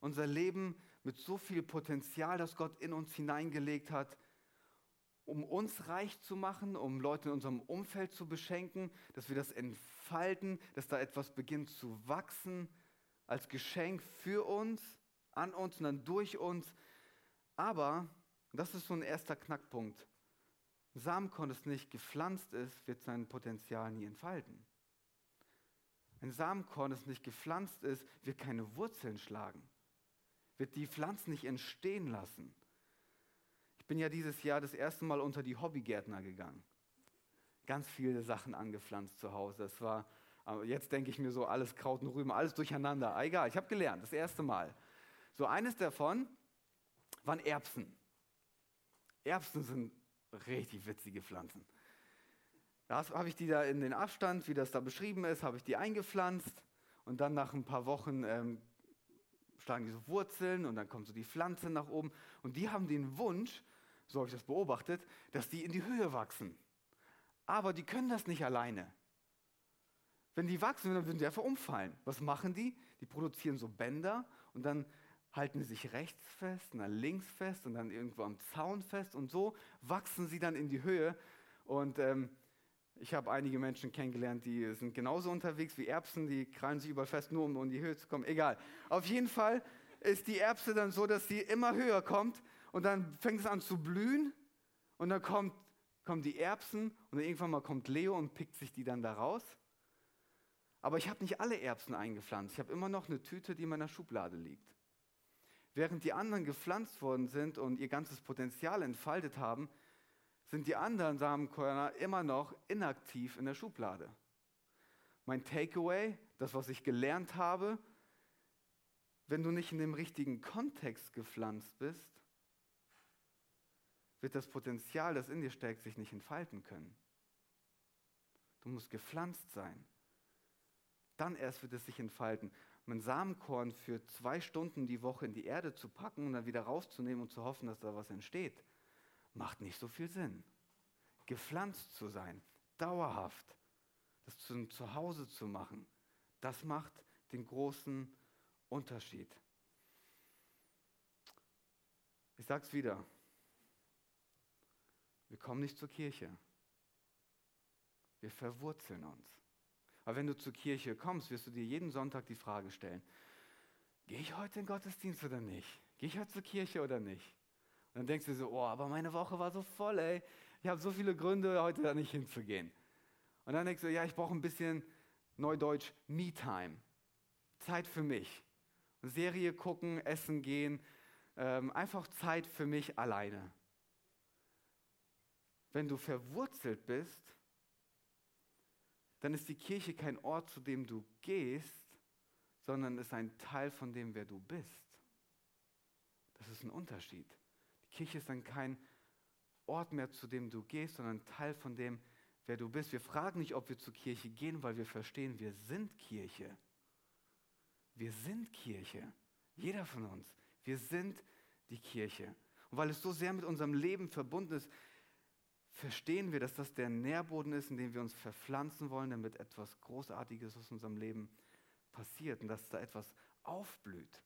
Unser 0.00 0.26
Leben 0.26 0.76
mit 1.02 1.18
so 1.18 1.36
viel 1.36 1.62
Potenzial, 1.62 2.38
das 2.38 2.56
Gott 2.56 2.80
in 2.80 2.92
uns 2.92 3.14
hineingelegt 3.14 3.90
hat. 3.90 4.16
um 5.24 5.44
uns 5.44 5.86
reich 5.86 6.20
zu 6.22 6.34
machen, 6.34 6.74
um 6.74 7.00
Leute 7.00 7.28
in 7.28 7.34
unserem 7.34 7.60
Umfeld 7.60 8.12
zu 8.12 8.26
beschenken, 8.26 8.90
dass 9.12 9.28
wir 9.28 9.36
das 9.36 9.52
entfalten, 9.52 10.58
dass 10.74 10.88
da 10.88 10.98
etwas 10.98 11.32
beginnt 11.32 11.70
zu 11.70 11.96
wachsen 12.08 12.68
als 13.28 13.48
Geschenk 13.48 14.02
für 14.02 14.44
uns, 14.44 14.80
an 15.32 15.54
uns 15.54 15.78
und 15.78 15.84
dann 15.84 16.04
durch 16.04 16.38
uns. 16.38 16.74
Aber, 17.56 18.08
das 18.52 18.74
ist 18.74 18.86
so 18.86 18.94
ein 18.94 19.02
erster 19.02 19.36
Knackpunkt, 19.36 20.06
Samenkorn, 20.94 21.48
das 21.48 21.64
nicht 21.64 21.90
gepflanzt 21.90 22.52
ist, 22.52 22.86
wird 22.86 23.02
sein 23.02 23.26
Potenzial 23.26 23.90
nie 23.90 24.04
entfalten. 24.04 24.62
Ein 26.20 26.32
Samenkorn, 26.32 26.90
das 26.90 27.06
nicht 27.06 27.24
gepflanzt 27.24 27.82
ist, 27.82 28.04
wird 28.22 28.38
keine 28.38 28.76
Wurzeln 28.76 29.18
schlagen, 29.18 29.62
wird 30.58 30.76
die 30.76 30.86
Pflanzen 30.86 31.30
nicht 31.30 31.44
entstehen 31.44 32.08
lassen. 32.08 32.54
Ich 33.78 33.86
bin 33.86 33.98
ja 33.98 34.08
dieses 34.08 34.42
Jahr 34.42 34.60
das 34.60 34.74
erste 34.74 35.04
Mal 35.04 35.20
unter 35.20 35.42
die 35.42 35.56
Hobbygärtner 35.56 36.22
gegangen. 36.22 36.62
Ganz 37.66 37.88
viele 37.88 38.22
Sachen 38.22 38.54
angepflanzt 38.54 39.18
zu 39.18 39.32
Hause. 39.32 39.64
Das 39.64 39.80
war, 39.80 40.06
jetzt 40.64 40.92
denke 40.92 41.10
ich 41.10 41.18
mir 41.18 41.32
so, 41.32 41.46
alles 41.46 41.74
Kraut 41.74 42.02
und 42.02 42.08
Rüben, 42.08 42.30
alles 42.30 42.54
durcheinander. 42.54 43.20
Egal, 43.20 43.48
ich 43.48 43.56
habe 43.56 43.66
gelernt, 43.66 44.02
das 44.02 44.12
erste 44.12 44.42
Mal. 44.42 44.74
So 45.34 45.46
eines 45.46 45.76
davon 45.76 46.28
waren 47.24 47.40
Erbsen. 47.40 47.96
Erbsen 49.24 49.62
sind 49.62 49.92
richtig 50.46 50.86
witzige 50.86 51.22
Pflanzen. 51.22 51.64
Da 52.88 53.08
habe 53.10 53.28
ich 53.28 53.36
die 53.36 53.46
da 53.46 53.62
in 53.62 53.80
den 53.80 53.92
Abstand, 53.92 54.46
wie 54.48 54.54
das 54.54 54.70
da 54.70 54.80
beschrieben 54.80 55.24
ist, 55.24 55.42
habe 55.42 55.56
ich 55.56 55.64
die 55.64 55.76
eingepflanzt 55.76 56.62
und 57.04 57.20
dann 57.20 57.34
nach 57.34 57.54
ein 57.54 57.64
paar 57.64 57.86
Wochen 57.86 58.24
ähm, 58.24 58.60
schlagen 59.58 59.86
die 59.86 59.92
so 59.92 60.06
Wurzeln 60.06 60.66
und 60.66 60.76
dann 60.76 60.88
kommt 60.88 61.06
so 61.06 61.12
die 61.12 61.24
Pflanze 61.24 61.70
nach 61.70 61.88
oben 61.88 62.12
und 62.42 62.56
die 62.56 62.68
haben 62.68 62.86
den 62.86 63.16
Wunsch, 63.16 63.62
so 64.06 64.18
habe 64.18 64.28
ich 64.28 64.34
das 64.34 64.42
beobachtet, 64.42 65.00
dass 65.30 65.48
die 65.48 65.64
in 65.64 65.72
die 65.72 65.82
Höhe 65.82 66.12
wachsen. 66.12 66.58
Aber 67.46 67.72
die 67.72 67.84
können 67.84 68.08
das 68.08 68.26
nicht 68.26 68.44
alleine. 68.44 68.92
Wenn 70.34 70.46
die 70.46 70.60
wachsen, 70.60 70.94
dann 70.94 71.06
würden 71.06 71.18
sie 71.18 71.26
einfach 71.26 71.42
umfallen. 71.42 71.96
Was 72.04 72.20
machen 72.20 72.54
die? 72.54 72.74
Die 73.00 73.06
produzieren 73.06 73.58
so 73.58 73.68
Bänder 73.68 74.24
und 74.54 74.64
dann 74.64 74.84
halten 75.32 75.60
sie 75.60 75.66
sich 75.66 75.92
rechts 75.92 76.28
fest, 76.38 76.74
und 76.74 76.80
dann 76.80 76.92
links 76.92 77.26
fest 77.32 77.66
und 77.66 77.74
dann 77.74 77.90
irgendwo 77.90 78.22
am 78.22 78.38
Zaun 78.52 78.82
fest 78.82 79.14
und 79.14 79.30
so 79.30 79.54
wachsen 79.80 80.28
sie 80.28 80.38
dann 80.38 80.54
in 80.54 80.68
die 80.68 80.82
Höhe. 80.82 81.16
Und 81.64 81.98
ähm, 81.98 82.28
ich 82.96 83.14
habe 83.14 83.30
einige 83.30 83.58
Menschen 83.58 83.90
kennengelernt, 83.90 84.44
die 84.44 84.74
sind 84.74 84.94
genauso 84.94 85.30
unterwegs 85.30 85.78
wie 85.78 85.86
Erbsen, 85.86 86.26
die 86.26 86.46
krallen 86.46 86.80
sich 86.80 86.90
überall 86.90 87.06
fest, 87.06 87.32
nur 87.32 87.44
um 87.44 87.56
in 87.62 87.70
die 87.70 87.80
Höhe 87.80 87.96
zu 87.96 88.06
kommen. 88.06 88.24
Egal. 88.24 88.58
Auf 88.88 89.06
jeden 89.06 89.28
Fall 89.28 89.62
ist 90.00 90.26
die 90.26 90.38
Erbse 90.38 90.74
dann 90.74 90.90
so, 90.90 91.06
dass 91.06 91.26
sie 91.26 91.40
immer 91.40 91.74
höher 91.74 92.02
kommt 92.02 92.42
und 92.72 92.84
dann 92.84 93.16
fängt 93.18 93.40
es 93.40 93.46
an 93.46 93.60
zu 93.60 93.78
blühen 93.78 94.32
und 94.98 95.08
dann 95.08 95.22
kommt, 95.22 95.54
kommen 96.04 96.22
die 96.22 96.38
Erbsen 96.38 96.94
und 97.10 97.20
irgendwann 97.20 97.50
mal 97.50 97.62
kommt 97.62 97.88
Leo 97.88 98.16
und 98.16 98.34
pickt 98.34 98.56
sich 98.56 98.72
die 98.72 98.84
dann 98.84 99.02
da 99.02 99.14
raus. 99.14 99.44
Aber 100.82 100.98
ich 100.98 101.08
habe 101.08 101.22
nicht 101.22 101.40
alle 101.40 101.60
Erbsen 101.60 101.94
eingepflanzt. 101.94 102.54
Ich 102.54 102.58
habe 102.58 102.72
immer 102.72 102.88
noch 102.88 103.08
eine 103.08 103.22
Tüte, 103.22 103.54
die 103.54 103.62
in 103.62 103.68
meiner 103.68 103.88
Schublade 103.88 104.36
liegt. 104.36 104.68
Während 105.74 106.04
die 106.04 106.12
anderen 106.12 106.44
gepflanzt 106.44 107.00
worden 107.00 107.28
sind 107.28 107.58
und 107.58 107.80
ihr 107.80 107.88
ganzes 107.88 108.20
Potenzial 108.20 108.82
entfaltet 108.82 109.38
haben, 109.38 109.70
sind 110.46 110.66
die 110.66 110.76
anderen 110.76 111.18
Samenkörner 111.18 111.94
immer 111.94 112.22
noch 112.22 112.54
inaktiv 112.68 113.38
in 113.38 113.46
der 113.46 113.54
Schublade. 113.54 114.14
Mein 115.24 115.44
Takeaway, 115.44 116.18
das, 116.38 116.52
was 116.52 116.68
ich 116.68 116.82
gelernt 116.82 117.36
habe, 117.36 117.78
wenn 119.28 119.42
du 119.42 119.50
nicht 119.50 119.72
in 119.72 119.78
dem 119.78 119.94
richtigen 119.94 120.42
Kontext 120.42 121.12
gepflanzt 121.14 121.78
bist, 121.78 122.20
wird 124.20 124.34
das 124.34 124.46
Potenzial, 124.46 125.14
das 125.14 125.30
in 125.30 125.40
dir 125.40 125.50
steckt, 125.50 125.82
sich 125.82 125.96
nicht 125.96 126.12
entfalten 126.12 126.62
können. 126.62 126.94
Du 128.60 128.68
musst 128.68 128.90
gepflanzt 128.90 129.50
sein. 129.52 129.84
Dann 131.16 131.36
erst 131.36 131.62
wird 131.62 131.72
es 131.72 131.84
sich 131.86 131.98
entfalten. 131.98 132.52
Mein 132.86 133.00
Samenkorn 133.00 133.72
für 133.72 134.04
zwei 134.06 134.40
Stunden 134.40 134.86
die 134.86 135.02
Woche 135.02 135.26
in 135.26 135.34
die 135.34 135.44
Erde 135.44 135.72
zu 135.72 135.88
packen 135.88 136.26
und 136.26 136.32
dann 136.32 136.46
wieder 136.46 136.62
rauszunehmen 136.62 137.22
und 137.22 137.30
zu 137.30 137.44
hoffen, 137.44 137.66
dass 137.66 137.78
da 137.78 137.94
was 137.94 138.10
entsteht, 138.10 138.64
macht 139.34 139.60
nicht 139.60 139.78
so 139.78 139.88
viel 139.88 140.08
Sinn. 140.08 140.42
Gepflanzt 141.26 141.94
zu 141.94 142.08
sein, 142.08 142.42
dauerhaft, 142.78 143.56
das 144.24 144.38
zum 144.38 144.68
Zuhause 144.70 145.28
zu 145.28 145.46
machen, 145.46 145.86
das 146.40 146.64
macht 146.64 146.92
den 147.30 147.46
großen 147.46 148.12
Unterschied. 148.68 149.34
Ich 152.36 152.46
sage 152.46 152.64
es 152.64 152.72
wieder, 152.72 153.04
wir 155.28 155.38
kommen 155.38 155.60
nicht 155.60 155.78
zur 155.78 155.88
Kirche. 155.88 156.36
Wir 158.20 158.30
verwurzeln 158.30 159.04
uns. 159.04 159.42
Aber 160.04 160.16
wenn 160.16 160.26
du 160.26 160.36
zur 160.36 160.52
Kirche 160.52 160.96
kommst, 160.96 161.30
wirst 161.30 161.46
du 161.46 161.50
dir 161.50 161.64
jeden 161.64 161.90
Sonntag 161.90 162.26
die 162.26 162.34
Frage 162.34 162.70
stellen, 162.70 163.02
gehe 164.06 164.18
ich 164.18 164.36
heute 164.36 164.60
in 164.60 164.66
den 164.66 164.74
Gottesdienst 164.74 165.22
oder 165.24 165.40
nicht? 165.40 165.80
Gehe 165.98 166.08
ich 166.08 166.18
heute 166.18 166.32
zur 166.32 166.42
Kirche 166.42 166.82
oder 166.82 166.98
nicht? 166.98 167.34
Und 167.94 168.00
dann 168.00 168.06
denkst 168.06 168.26
du 168.26 168.34
so, 168.34 168.50
oh, 168.50 168.62
aber 168.62 168.88
meine 168.88 169.12
Woche 169.12 169.38
war 169.38 169.50
so 169.50 169.62
voll, 169.62 169.98
ey. 169.98 170.22
Ich 170.62 170.68
habe 170.68 170.80
so 170.80 170.92
viele 170.92 171.14
Gründe, 171.14 171.60
heute 171.62 171.82
da 171.82 171.94
nicht 171.94 172.10
hinzugehen. 172.10 172.72
Und 173.44 173.54
dann 173.54 173.66
denkst 173.66 173.82
du, 173.82 173.90
ja, 173.90 174.04
ich 174.04 174.14
brauche 174.14 174.34
ein 174.34 174.40
bisschen 174.40 174.82
Neudeutsch 175.36 175.92
Me-Time. 176.06 176.76
Zeit 177.58 177.86
für 177.86 178.02
mich. 178.02 178.42
Serie 179.02 179.52
gucken, 179.52 180.00
essen 180.06 180.42
gehen. 180.42 180.80
Ähm, 181.36 181.70
einfach 181.72 182.06
Zeit 182.08 182.46
für 182.46 182.66
mich 182.66 182.98
alleine. 182.98 183.50
Wenn 185.72 185.88
du 185.88 185.96
verwurzelt 185.96 186.84
bist, 186.86 187.20
dann 189.22 189.34
ist 189.34 189.48
die 189.48 189.54
Kirche 189.54 189.94
kein 189.94 190.18
Ort, 190.18 190.50
zu 190.50 190.60
dem 190.60 190.84
du 190.84 191.04
gehst, 191.20 191.86
sondern 192.66 192.98
ist 192.98 193.14
ein 193.14 193.36
Teil 193.38 193.70
von 193.70 193.94
dem, 193.94 194.14
wer 194.14 194.24
du 194.24 194.40
bist. 194.40 194.84
Das 196.34 196.48
ist 196.48 196.64
ein 196.64 196.70
Unterschied. 196.70 197.26
Die 197.86 197.96
Kirche 197.96 198.18
ist 198.18 198.28
dann 198.28 198.42
kein 198.42 198.76
Ort 199.66 199.92
mehr, 199.92 200.10
zu 200.10 200.26
dem 200.26 200.50
du 200.50 200.64
gehst, 200.64 200.96
sondern 200.96 201.24
Teil 201.24 201.54
von 201.54 201.76
dem, 201.76 202.00
wer 202.46 202.56
du 202.56 202.68
bist. 202.68 202.90
Wir 202.90 203.00
fragen 203.00 203.38
nicht, 203.38 203.54
ob 203.54 203.68
wir 203.68 203.78
zur 203.78 203.94
Kirche 203.94 204.28
gehen, 204.28 204.60
weil 204.60 204.76
wir 204.76 204.86
verstehen, 204.86 205.38
wir 205.38 205.52
sind 205.52 205.96
Kirche. 205.98 206.58
Wir 207.94 208.10
sind 208.10 208.52
Kirche. 208.52 209.12
Jeder 209.54 209.86
von 209.86 210.04
uns. 210.06 210.26
Wir 210.64 210.78
sind 210.78 211.22
die 211.70 211.78
Kirche. 211.78 212.34
Und 212.70 212.78
weil 212.78 212.90
es 212.90 213.00
so 213.00 213.12
sehr 213.12 213.32
mit 213.32 213.44
unserem 213.44 213.74
Leben 213.74 214.08
verbunden 214.08 214.54
ist, 214.54 214.68
verstehen 215.72 216.32
wir, 216.32 216.40
dass 216.40 216.54
das 216.54 216.74
der 216.74 216.88
Nährboden 216.88 217.52
ist, 217.52 217.70
in 217.70 217.76
dem 217.76 217.94
wir 217.94 218.00
uns 218.00 218.14
verpflanzen 218.14 218.90
wollen, 218.90 219.10
damit 219.10 219.40
etwas 219.40 219.80
Großartiges 219.80 220.56
aus 220.56 220.70
unserem 220.70 220.96
Leben 220.96 221.30
passiert 221.92 222.40
und 222.40 222.48
dass 222.48 222.68
da 222.68 222.80
etwas 222.80 223.14
aufblüht. 223.42 224.22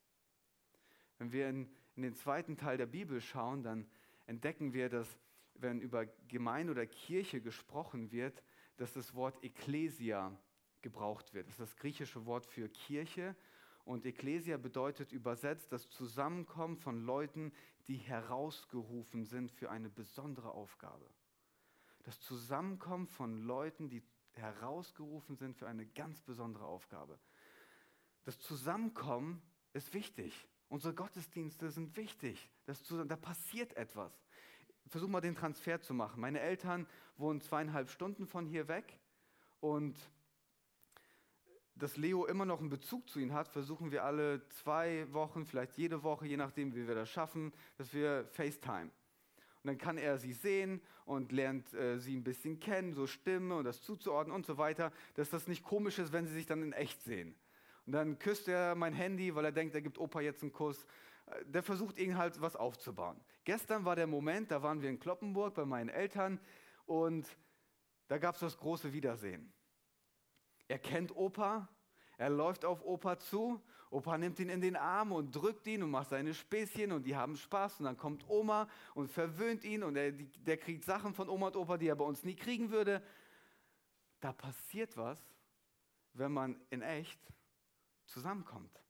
Wenn 1.19 1.33
wir 1.33 1.49
in, 1.49 1.71
in 1.95 2.03
den 2.03 2.15
zweiten 2.15 2.57
Teil 2.57 2.77
der 2.77 2.87
Bibel 2.87 3.21
schauen, 3.21 3.63
dann 3.63 3.87
entdecken 4.27 4.73
wir, 4.73 4.89
dass 4.89 5.19
wenn 5.55 5.81
über 5.81 6.05
Gemeinde 6.29 6.73
oder 6.73 6.87
Kirche 6.87 7.41
gesprochen 7.41 8.13
wird, 8.13 8.43
dass 8.77 8.93
das 8.93 9.15
Wort 9.15 9.43
Ekklesia 9.43 10.37
gebraucht 10.83 11.33
wird. 11.33 11.47
Das 11.47 11.55
ist 11.55 11.61
das 11.61 11.77
griechische 11.77 12.27
Wort 12.27 12.45
für 12.45 12.69
Kirche. 12.69 13.35
Und 13.85 14.05
Ekklesia 14.05 14.59
bedeutet 14.59 15.13
übersetzt 15.13 15.73
das 15.73 15.89
Zusammenkommen 15.89 16.77
von 16.77 17.07
Leuten, 17.07 17.53
die 17.89 17.97
herausgerufen 17.97 19.25
sind 19.25 19.51
für 19.51 19.71
eine 19.71 19.89
besondere 19.89 20.51
Aufgabe 20.51 21.09
das 22.07 22.21
Zusammenkommen 22.21 23.09
von 23.09 23.43
Leuten, 23.43 23.89
die 23.89 24.01
herausgerufen 24.35 25.35
sind 25.35 25.57
für 25.57 25.67
eine 25.67 25.85
ganz 25.87 26.23
besondere 26.23 26.65
Aufgabe. 26.65 27.19
Das 28.25 28.39
Zusammenkommen 28.39 29.43
ist 29.73 29.93
wichtig. 29.93 30.47
Unsere 30.69 30.95
Gottesdienste 30.95 31.69
sind 31.69 31.97
wichtig. 31.97 32.49
Das, 32.65 32.81
da 32.85 33.17
passiert 33.17 33.77
etwas. 33.77 34.13
Versuch 34.87 35.09
mal 35.09 35.21
den 35.21 35.35
Transfer 35.35 35.81
zu 35.81 35.95
machen. 35.95 36.21
Meine 36.21 36.39
Eltern 36.39 36.87
wohnen 37.17 37.41
zweieinhalb 37.41 37.91
Stunden 37.91 38.29
von 38.29 38.47
hier 38.47 38.69
weg 38.69 39.01
und 39.59 39.99
dass 41.75 41.97
Leo 41.97 42.25
immer 42.25 42.45
noch 42.45 42.61
einen 42.61 42.71
Bezug 42.71 43.09
zu 43.11 43.19
ihnen 43.19 43.35
hat, 43.35 43.49
versuchen 43.49 43.91
wir 43.91 44.05
alle 44.05 44.49
zwei 44.51 45.13
Wochen, 45.13 45.45
vielleicht 45.45 45.77
jede 45.77 46.05
Woche, 46.05 46.27
je 46.27 46.37
nachdem, 46.37 46.73
wie 46.77 46.87
wir 46.87 46.95
das 46.95 47.11
schaffen, 47.11 47.53
dass 47.79 47.93
wir 47.93 48.29
FaceTime. 48.33 48.93
Dann 49.67 49.79
kann 49.79 49.99
er 49.99 50.19
sie 50.19 50.33
sehen 50.33 50.81
und 51.05 51.33
lernt 51.33 51.73
äh, 51.75 51.99
sie 51.99 52.17
ein 52.17 52.25
bisschen 52.25 52.61
kennen, 52.61 52.93
so 52.93 53.07
Stimme 53.07 53.57
und 53.57 53.65
das 53.65 53.83
zuzuordnen 53.83 54.35
und 54.35 54.47
so 54.47 54.59
weiter, 54.59 54.93
dass 55.15 55.31
das 55.31 55.47
nicht 55.49 55.65
komisch 55.65 55.99
ist, 55.99 56.13
wenn 56.13 56.27
sie 56.27 56.35
sich 56.35 56.47
dann 56.47 56.63
in 56.63 56.73
echt 56.73 57.03
sehen. 57.03 57.35
Und 57.87 57.93
dann 57.93 58.19
küsst 58.19 58.49
er 58.49 58.75
mein 58.75 58.93
Handy, 58.93 59.35
weil 59.35 59.45
er 59.45 59.53
denkt, 59.53 59.75
er 59.75 59.83
gibt 59.83 59.99
Opa 59.99 60.21
jetzt 60.21 60.43
einen 60.43 60.53
Kuss. 60.53 60.85
Äh, 61.27 61.45
der 61.45 61.63
versucht 61.63 61.99
ihnen 61.99 62.17
halt 62.17 62.41
was 62.41 62.57
aufzubauen. 62.57 63.21
Gestern 63.45 63.85
war 63.85 63.97
der 63.97 64.07
Moment, 64.07 64.51
da 64.51 64.63
waren 64.63 64.83
wir 64.83 64.91
in 64.91 64.99
Kloppenburg 64.99 65.55
bei 65.55 65.65
meinen 65.65 65.89
Eltern 65.89 66.41
und 66.85 67.27
da 68.09 68.19
gab 68.19 68.35
es 68.35 68.41
das 68.41 68.57
große 68.57 68.93
Wiedersehen. 68.93 69.53
Er 70.69 70.79
kennt 70.79 71.15
Opa, 71.15 71.69
Er 72.19 72.31
läuft 72.31 72.65
auf 72.65 72.85
Opa 72.85 73.19
zu, 73.19 73.61
Opa 73.91 74.19
nimmt 74.19 74.39
ihn 74.41 74.49
in 74.49 74.61
den 74.61 74.77
Arm 74.77 75.13
und 75.13 75.35
drückt 75.35 75.67
ihn 75.67 75.83
und 75.83 75.91
macht 75.91 76.11
seine 76.11 76.35
Späßchen 76.35 76.93
und 76.93 77.05
die 77.05 77.15
haben 77.15 77.37
Spaß 77.37 77.81
und 77.81 77.85
dann 77.85 77.97
kommt 77.97 78.29
Oma 78.29 78.69
und 78.95 79.09
verwöhnt 79.09 79.65
ihn 79.65 79.83
und 79.83 79.97
er, 79.97 80.13
der 80.13 80.57
kriegt 80.57 80.85
Sachen 80.85 81.15
von 81.15 81.29
Oma 81.29 81.49
und 81.49 81.57
Opa, 81.57 81.77
die 81.77 81.89
er 81.89 81.97
bei 81.97 82.05
uns 82.05 82.25
nie 82.25 82.35
kriegen 82.35 82.71
würde. 82.71 83.03
Da 84.21 84.33
passiert 84.33 84.97
was, 84.97 85.19
wenn 86.15 86.33
man 86.33 86.61
in 86.71 86.83
echt 86.83 87.21
zusammenkommt. 88.07 88.83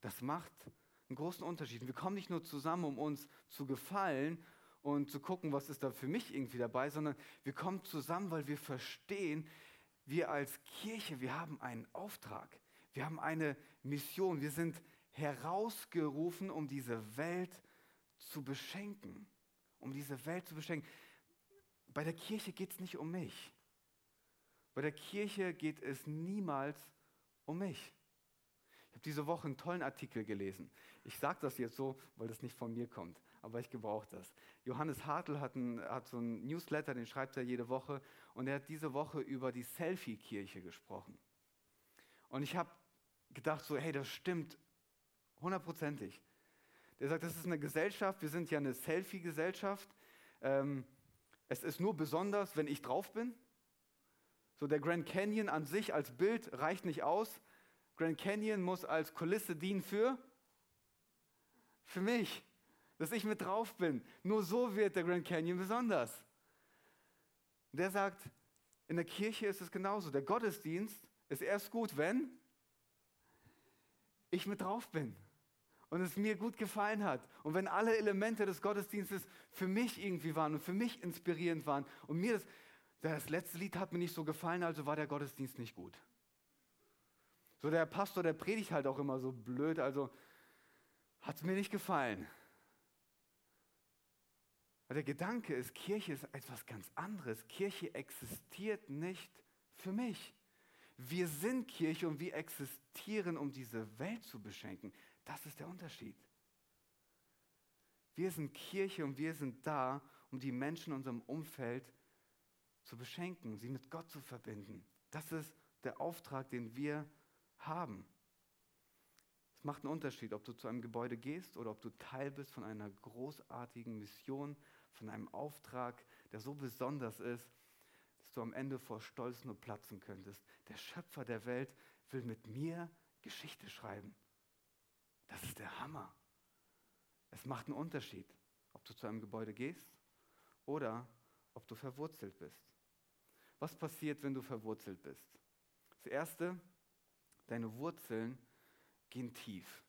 Das 0.00 0.20
macht 0.20 0.52
einen 1.08 1.16
großen 1.16 1.44
Unterschied. 1.44 1.86
Wir 1.86 1.94
kommen 1.94 2.14
nicht 2.14 2.30
nur 2.30 2.42
zusammen, 2.42 2.84
um 2.84 2.98
uns 2.98 3.28
zu 3.48 3.66
gefallen 3.66 4.44
und 4.82 5.10
zu 5.10 5.20
gucken, 5.20 5.52
was 5.52 5.68
ist 5.68 5.82
da 5.82 5.90
für 5.90 6.08
mich 6.08 6.34
irgendwie 6.34 6.58
dabei, 6.58 6.90
sondern 6.90 7.14
wir 7.42 7.52
kommen 7.52 7.82
zusammen, 7.84 8.30
weil 8.30 8.46
wir 8.46 8.58
verstehen, 8.58 9.46
wir 10.06 10.30
als 10.30 10.60
Kirche, 10.80 11.20
wir 11.20 11.38
haben 11.38 11.60
einen 11.60 11.86
Auftrag, 11.92 12.48
wir 12.92 13.04
haben 13.04 13.20
eine 13.20 13.56
Mission, 13.82 14.40
wir 14.40 14.50
sind 14.50 14.80
herausgerufen, 15.12 16.50
um 16.50 16.68
diese 16.68 17.16
Welt 17.16 17.60
zu 18.18 18.42
beschenken, 18.42 19.26
um 19.78 19.92
diese 19.92 20.24
Welt 20.26 20.46
zu 20.48 20.54
beschenken. 20.54 20.88
Bei 21.88 22.04
der 22.04 22.12
Kirche 22.12 22.52
geht 22.52 22.72
es 22.72 22.80
nicht 22.80 22.96
um 22.96 23.10
mich. 23.10 23.52
Bei 24.74 24.82
der 24.82 24.92
Kirche 24.92 25.52
geht 25.52 25.82
es 25.82 26.06
niemals 26.06 26.78
um 27.44 27.58
mich. 27.58 27.92
Ich 28.88 28.92
habe 28.92 29.00
diese 29.04 29.26
Woche 29.26 29.46
einen 29.46 29.56
tollen 29.56 29.82
Artikel 29.82 30.24
gelesen. 30.24 30.70
Ich 31.04 31.18
sage 31.18 31.38
das 31.42 31.58
jetzt 31.58 31.76
so, 31.76 31.98
weil 32.16 32.28
das 32.28 32.42
nicht 32.42 32.56
von 32.56 32.72
mir 32.72 32.86
kommt, 32.86 33.20
aber 33.42 33.60
ich 33.60 33.70
gebrauche 33.70 34.06
das. 34.10 34.32
Johannes 34.64 35.06
Hartl 35.06 35.40
hat, 35.40 35.56
ein, 35.56 35.80
hat 35.80 36.06
so 36.06 36.18
einen 36.18 36.46
Newsletter, 36.46 36.94
den 36.94 37.06
schreibt 37.06 37.36
er 37.36 37.42
jede 37.42 37.68
Woche, 37.68 38.02
und 38.34 38.46
er 38.46 38.56
hat 38.56 38.68
diese 38.68 38.92
Woche 38.92 39.20
über 39.20 39.52
die 39.52 39.62
Selfie-Kirche 39.62 40.62
gesprochen. 40.62 41.18
Und 42.28 42.42
ich 42.42 42.56
habe 42.56 42.70
gedacht, 43.30 43.64
so, 43.64 43.76
hey, 43.76 43.92
das 43.92 44.08
stimmt 44.08 44.58
hundertprozentig. 45.40 46.20
Der 46.98 47.08
sagt, 47.08 47.24
das 47.24 47.36
ist 47.36 47.46
eine 47.46 47.58
Gesellschaft, 47.58 48.20
wir 48.20 48.28
sind 48.28 48.50
ja 48.50 48.58
eine 48.58 48.74
Selfie-Gesellschaft. 48.74 49.88
Ähm, 50.42 50.84
es 51.48 51.62
ist 51.62 51.80
nur 51.80 51.96
besonders, 51.96 52.56
wenn 52.56 52.68
ich 52.68 52.82
drauf 52.82 53.12
bin. 53.12 53.34
So 54.56 54.66
der 54.66 54.80
Grand 54.80 55.06
Canyon 55.06 55.48
an 55.48 55.64
sich 55.64 55.94
als 55.94 56.10
Bild 56.10 56.52
reicht 56.52 56.84
nicht 56.84 57.02
aus. 57.02 57.40
Grand 57.96 58.18
Canyon 58.18 58.62
muss 58.62 58.84
als 58.84 59.14
Kulisse 59.14 59.56
dienen 59.56 59.82
für, 59.82 60.18
für 61.84 62.00
mich, 62.00 62.44
dass 63.00 63.12
ich 63.12 63.24
mit 63.24 63.40
drauf 63.40 63.74
bin. 63.76 64.02
Nur 64.22 64.42
so 64.42 64.76
wird 64.76 64.94
der 64.94 65.04
Grand 65.04 65.26
Canyon 65.26 65.56
besonders. 65.56 66.22
Der 67.72 67.90
sagt, 67.90 68.28
in 68.88 68.96
der 68.96 69.06
Kirche 69.06 69.46
ist 69.46 69.62
es 69.62 69.70
genauso. 69.70 70.10
Der 70.10 70.20
Gottesdienst 70.20 71.08
ist 71.30 71.40
erst 71.40 71.70
gut, 71.70 71.96
wenn 71.96 72.28
ich 74.30 74.46
mit 74.46 74.60
drauf 74.60 74.86
bin 74.90 75.16
und 75.88 76.02
es 76.02 76.18
mir 76.18 76.36
gut 76.36 76.58
gefallen 76.58 77.02
hat. 77.02 77.26
Und 77.42 77.54
wenn 77.54 77.68
alle 77.68 77.96
Elemente 77.96 78.44
des 78.44 78.60
Gottesdienstes 78.60 79.26
für 79.50 79.66
mich 79.66 79.98
irgendwie 79.98 80.36
waren 80.36 80.52
und 80.52 80.62
für 80.62 80.74
mich 80.74 81.02
inspirierend 81.02 81.64
waren 81.64 81.86
und 82.06 82.18
mir 82.18 82.34
das, 82.34 82.46
das 83.00 83.30
letzte 83.30 83.56
Lied 83.56 83.76
hat 83.76 83.92
mir 83.92 83.98
nicht 83.98 84.14
so 84.14 84.24
gefallen, 84.24 84.62
also 84.62 84.84
war 84.84 84.96
der 84.96 85.06
Gottesdienst 85.06 85.58
nicht 85.58 85.74
gut. 85.74 85.96
So 87.62 87.70
der 87.70 87.86
Pastor, 87.86 88.22
der 88.22 88.34
predigt 88.34 88.72
halt 88.72 88.86
auch 88.86 88.98
immer 88.98 89.18
so 89.20 89.32
blöd, 89.32 89.78
also 89.78 90.10
hat 91.22 91.36
es 91.36 91.42
mir 91.42 91.54
nicht 91.54 91.70
gefallen. 91.70 92.26
Weil 94.90 94.96
der 94.96 95.04
Gedanke 95.04 95.54
ist, 95.54 95.72
Kirche 95.72 96.14
ist 96.14 96.24
etwas 96.32 96.66
ganz 96.66 96.90
anderes. 96.96 97.46
Kirche 97.46 97.94
existiert 97.94 98.90
nicht 98.90 99.30
für 99.76 99.92
mich. 99.92 100.34
Wir 100.96 101.28
sind 101.28 101.68
Kirche 101.68 102.08
und 102.08 102.18
wir 102.18 102.34
existieren, 102.34 103.36
um 103.36 103.52
diese 103.52 103.86
Welt 104.00 104.24
zu 104.24 104.42
beschenken. 104.42 104.92
Das 105.24 105.46
ist 105.46 105.60
der 105.60 105.68
Unterschied. 105.68 106.16
Wir 108.16 108.32
sind 108.32 108.52
Kirche 108.52 109.04
und 109.04 109.16
wir 109.16 109.32
sind 109.32 109.64
da, 109.64 110.02
um 110.32 110.40
die 110.40 110.50
Menschen 110.50 110.90
in 110.90 110.96
unserem 110.96 111.20
Umfeld 111.20 111.94
zu 112.82 112.96
beschenken, 112.96 113.58
sie 113.58 113.68
mit 113.68 113.92
Gott 113.92 114.10
zu 114.10 114.18
verbinden. 114.18 114.84
Das 115.12 115.30
ist 115.30 115.54
der 115.84 116.00
Auftrag, 116.00 116.50
den 116.50 116.74
wir 116.74 117.08
haben. 117.58 118.04
Es 119.60 119.64
macht 119.64 119.84
einen 119.84 119.92
Unterschied, 119.92 120.32
ob 120.32 120.42
du 120.46 120.54
zu 120.54 120.68
einem 120.68 120.80
Gebäude 120.80 121.18
gehst 121.18 121.58
oder 121.58 121.70
ob 121.70 121.82
du 121.82 121.90
Teil 121.90 122.30
bist 122.30 122.50
von 122.50 122.64
einer 122.64 122.88
großartigen 122.88 123.98
Mission, 123.98 124.56
von 124.92 125.08
einem 125.08 125.28
Auftrag, 125.28 126.04
der 126.32 126.40
so 126.40 126.54
besonders 126.54 127.20
ist, 127.20 127.50
dass 128.18 128.32
du 128.32 128.42
am 128.42 128.52
Ende 128.52 128.78
vor 128.78 129.00
Stolz 129.00 129.44
nur 129.44 129.58
platzen 129.58 130.00
könntest. 130.00 130.42
Der 130.68 130.76
Schöpfer 130.76 131.24
der 131.24 131.44
Welt 131.44 131.74
will 132.10 132.22
mit 132.22 132.46
mir 132.46 132.90
Geschichte 133.22 133.68
schreiben. 133.68 134.14
Das 135.28 135.42
ist 135.44 135.58
der 135.58 135.80
Hammer. 135.80 136.14
Es 137.30 137.44
macht 137.44 137.66
einen 137.66 137.76
Unterschied, 137.76 138.26
ob 138.72 138.84
du 138.84 138.94
zu 138.94 139.06
einem 139.06 139.20
Gebäude 139.20 139.54
gehst 139.54 139.88
oder 140.66 141.06
ob 141.54 141.66
du 141.66 141.74
verwurzelt 141.74 142.36
bist. 142.38 142.70
Was 143.58 143.74
passiert, 143.76 144.22
wenn 144.22 144.34
du 144.34 144.42
verwurzelt 144.42 145.02
bist? 145.02 145.38
Das 145.90 146.06
Erste, 146.06 146.58
deine 147.46 147.72
Wurzeln 147.76 148.38
gehen 149.10 149.34
tief. 149.34 149.84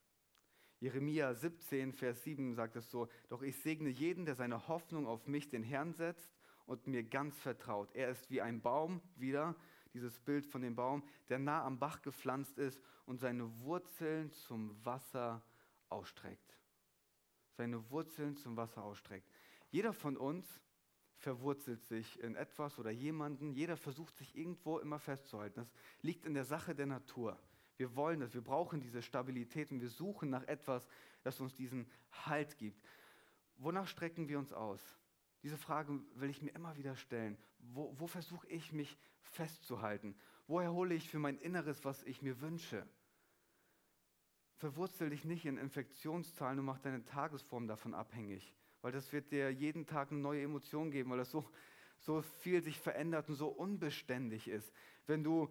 Jeremia 0.82 1.36
17, 1.36 1.94
Vers 1.94 2.24
7 2.24 2.56
sagt 2.56 2.76
es 2.76 2.90
so, 2.90 3.08
doch 3.30 3.44
ich 3.44 3.56
segne 3.58 3.90
jeden, 3.90 4.26
der 4.26 4.34
seine 4.34 4.68
Hoffnung 4.68 5.06
auf 5.06 5.28
mich, 5.28 5.48
den 5.48 5.62
Herrn, 5.62 5.94
setzt 5.94 6.34
und 6.66 6.88
mir 6.88 7.04
ganz 7.04 7.38
vertraut. 7.40 7.94
Er 7.94 8.10
ist 8.10 8.32
wie 8.32 8.42
ein 8.42 8.64
Baum, 8.64 9.00
wieder 9.16 9.56
dieses 9.94 10.20
Bild 10.20 10.44
von 10.44 10.64
dem 10.64 10.76
Baum, 10.76 11.04
der 11.30 11.38
nah 11.38 11.64
am 11.64 11.78
Bach 11.78 12.02
gepflanzt 12.02 12.58
ist 12.58 12.82
und 13.06 13.20
seine 13.20 13.60
Wurzeln 13.62 14.32
zum 14.32 14.84
Wasser 14.84 15.44
ausstreckt. 15.90 16.58
Seine 17.58 17.92
Wurzeln 17.92 18.36
zum 18.36 18.58
Wasser 18.58 18.84
ausstreckt. 18.84 19.30
Jeder 19.70 19.94
von 19.94 20.18
uns 20.18 20.48
verwurzelt 21.18 21.84
sich 21.84 22.20
in 22.22 22.36
etwas 22.36 22.80
oder 22.80 22.90
jemanden. 22.90 23.54
Jeder 23.54 23.78
versucht 23.78 24.18
sich 24.18 24.36
irgendwo 24.36 24.80
immer 24.80 24.98
festzuhalten. 24.98 25.60
Das 25.60 25.72
liegt 26.02 26.26
in 26.26 26.34
der 26.34 26.46
Sache 26.46 26.74
der 26.74 26.88
Natur. 26.88 27.40
Wir 27.82 27.96
wollen 27.96 28.20
das, 28.20 28.36
wir 28.36 28.44
brauchen 28.44 28.80
diese 28.80 29.02
Stabilität 29.02 29.72
und 29.72 29.82
wir 29.82 29.90
suchen 29.90 30.30
nach 30.30 30.44
etwas, 30.44 30.88
das 31.24 31.40
uns 31.42 31.56
diesen 31.56 31.90
Halt 32.12 32.60
gibt. 32.60 32.80
Wonach 33.58 33.88
strecken 33.88 34.28
wir 34.28 34.38
uns 34.38 34.54
aus? 34.54 34.80
Diese 35.42 35.58
Frage 35.58 36.00
will 36.14 36.30
ich 36.30 36.44
mir 36.44 36.52
immer 36.52 36.78
wieder 36.78 36.96
stellen. 36.96 37.40
Wo, 37.58 37.92
wo 37.98 38.06
versuche 38.06 38.48
ich 38.50 38.72
mich 38.72 39.00
festzuhalten? 39.24 40.16
Woher 40.46 40.72
hole 40.72 40.94
ich 40.94 41.10
für 41.10 41.18
mein 41.18 41.40
Inneres, 41.40 41.84
was 41.84 42.04
ich 42.04 42.22
mir 42.22 42.40
wünsche? 42.40 42.86
Verwurzel 44.58 45.10
dich 45.10 45.26
nicht 45.26 45.48
in 45.48 45.58
Infektionszahlen 45.58 46.60
und 46.60 46.66
mach 46.66 46.78
deine 46.78 47.04
Tagesform 47.04 47.68
davon 47.68 47.96
abhängig, 47.96 48.56
weil 48.84 48.92
das 48.92 49.12
wird 49.12 49.32
dir 49.32 49.50
jeden 49.50 49.88
Tag 49.88 50.12
eine 50.12 50.22
neue 50.22 50.44
Emotion 50.44 50.92
geben, 50.92 51.10
weil 51.10 51.18
das 51.18 51.32
so, 51.32 51.50
so 51.98 52.22
viel 52.22 52.62
sich 52.62 52.78
verändert 52.78 53.28
und 53.28 53.38
so 53.38 53.48
unbeständig 53.48 54.48
ist. 54.50 54.72
Wenn 55.08 55.24
du 55.24 55.50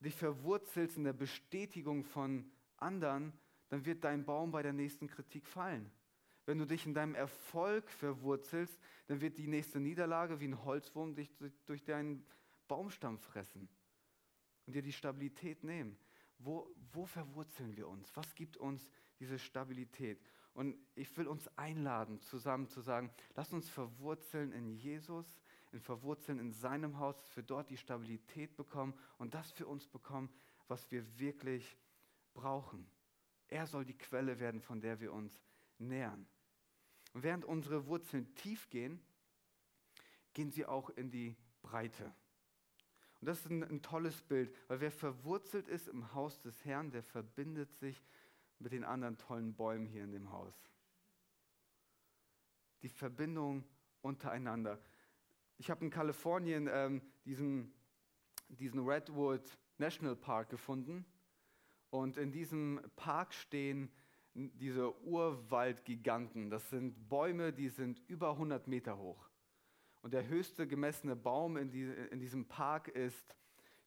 dich 0.00 0.14
verwurzelst 0.14 0.96
in 0.96 1.04
der 1.04 1.12
Bestätigung 1.12 2.04
von 2.04 2.50
anderen, 2.76 3.32
dann 3.68 3.84
wird 3.84 4.04
dein 4.04 4.24
Baum 4.24 4.50
bei 4.50 4.62
der 4.62 4.72
nächsten 4.72 5.06
Kritik 5.06 5.46
fallen. 5.46 5.90
Wenn 6.46 6.58
du 6.58 6.66
dich 6.66 6.86
in 6.86 6.94
deinem 6.94 7.14
Erfolg 7.14 7.88
verwurzelst, 7.90 8.78
dann 9.06 9.20
wird 9.20 9.38
die 9.38 9.46
nächste 9.46 9.78
Niederlage 9.78 10.40
wie 10.40 10.48
ein 10.48 10.64
Holzwurm 10.64 11.14
dich 11.14 11.30
durch 11.66 11.84
deinen 11.84 12.24
Baumstamm 12.66 13.18
fressen 13.18 13.68
und 14.66 14.74
dir 14.74 14.82
die 14.82 14.92
Stabilität 14.92 15.62
nehmen. 15.62 15.96
Wo, 16.38 16.74
wo 16.92 17.04
verwurzeln 17.04 17.76
wir 17.76 17.86
uns? 17.86 18.16
Was 18.16 18.34
gibt 18.34 18.56
uns 18.56 18.88
diese 19.18 19.38
Stabilität? 19.38 20.20
Und 20.54 20.76
ich 20.94 21.16
will 21.16 21.28
uns 21.28 21.46
einladen, 21.58 22.20
zusammen 22.20 22.66
zu 22.66 22.80
sagen, 22.80 23.10
lass 23.34 23.52
uns 23.52 23.68
verwurzeln 23.68 24.52
in 24.52 24.72
Jesus, 24.72 25.26
in 25.72 25.80
Verwurzeln 25.80 26.38
in 26.38 26.52
seinem 26.52 26.98
Haus, 26.98 27.18
dass 27.18 27.36
wir 27.36 27.42
dort 27.42 27.70
die 27.70 27.76
Stabilität 27.76 28.56
bekommen 28.56 28.94
und 29.18 29.34
das 29.34 29.50
für 29.52 29.66
uns 29.66 29.86
bekommen, 29.86 30.28
was 30.68 30.90
wir 30.90 31.18
wirklich 31.18 31.76
brauchen. 32.34 32.86
Er 33.48 33.66
soll 33.66 33.84
die 33.84 33.96
Quelle 33.96 34.38
werden, 34.38 34.60
von 34.60 34.80
der 34.80 35.00
wir 35.00 35.12
uns 35.12 35.40
nähern. 35.78 36.26
Und 37.12 37.22
während 37.22 37.44
unsere 37.44 37.86
Wurzeln 37.86 38.34
tief 38.36 38.68
gehen, 38.70 39.00
gehen 40.32 40.50
sie 40.50 40.66
auch 40.66 40.90
in 40.90 41.10
die 41.10 41.36
Breite. 41.62 42.14
Und 43.20 43.26
das 43.26 43.40
ist 43.40 43.50
ein, 43.50 43.64
ein, 43.64 43.82
tolles 43.82 44.22
Bild, 44.22 44.54
weil 44.68 44.80
wer 44.80 44.90
verwurzelt 44.90 45.68
ist 45.68 45.88
im 45.88 46.14
Haus 46.14 46.40
des 46.40 46.64
Herrn, 46.64 46.90
der 46.90 47.02
verbindet 47.02 47.74
sich 47.74 48.02
mit 48.58 48.72
den 48.72 48.84
anderen 48.84 49.18
tollen 49.18 49.54
Bäumen 49.54 49.86
hier 49.86 50.04
in 50.04 50.12
dem 50.12 50.30
Haus. 50.30 50.54
Die 52.82 52.88
Verbindung 52.88 53.64
untereinander. 54.00 54.80
Ich 55.60 55.68
habe 55.68 55.84
in 55.84 55.90
Kalifornien 55.90 56.70
ähm, 56.72 57.02
diesen, 57.26 57.74
diesen 58.48 58.80
Redwood 58.80 59.58
National 59.76 60.16
Park 60.16 60.48
gefunden. 60.48 61.04
Und 61.90 62.16
in 62.16 62.32
diesem 62.32 62.80
Park 62.96 63.34
stehen 63.34 63.92
diese 64.32 64.98
Urwaldgiganten. 65.02 66.48
Das 66.48 66.70
sind 66.70 67.10
Bäume, 67.10 67.52
die 67.52 67.68
sind 67.68 68.00
über 68.08 68.30
100 68.30 68.68
Meter 68.68 68.96
hoch. 68.96 69.28
Und 70.00 70.14
der 70.14 70.26
höchste 70.28 70.66
gemessene 70.66 71.14
Baum 71.14 71.58
in, 71.58 71.70
die, 71.70 71.82
in 71.82 72.20
diesem 72.20 72.48
Park 72.48 72.88
ist 72.88 73.36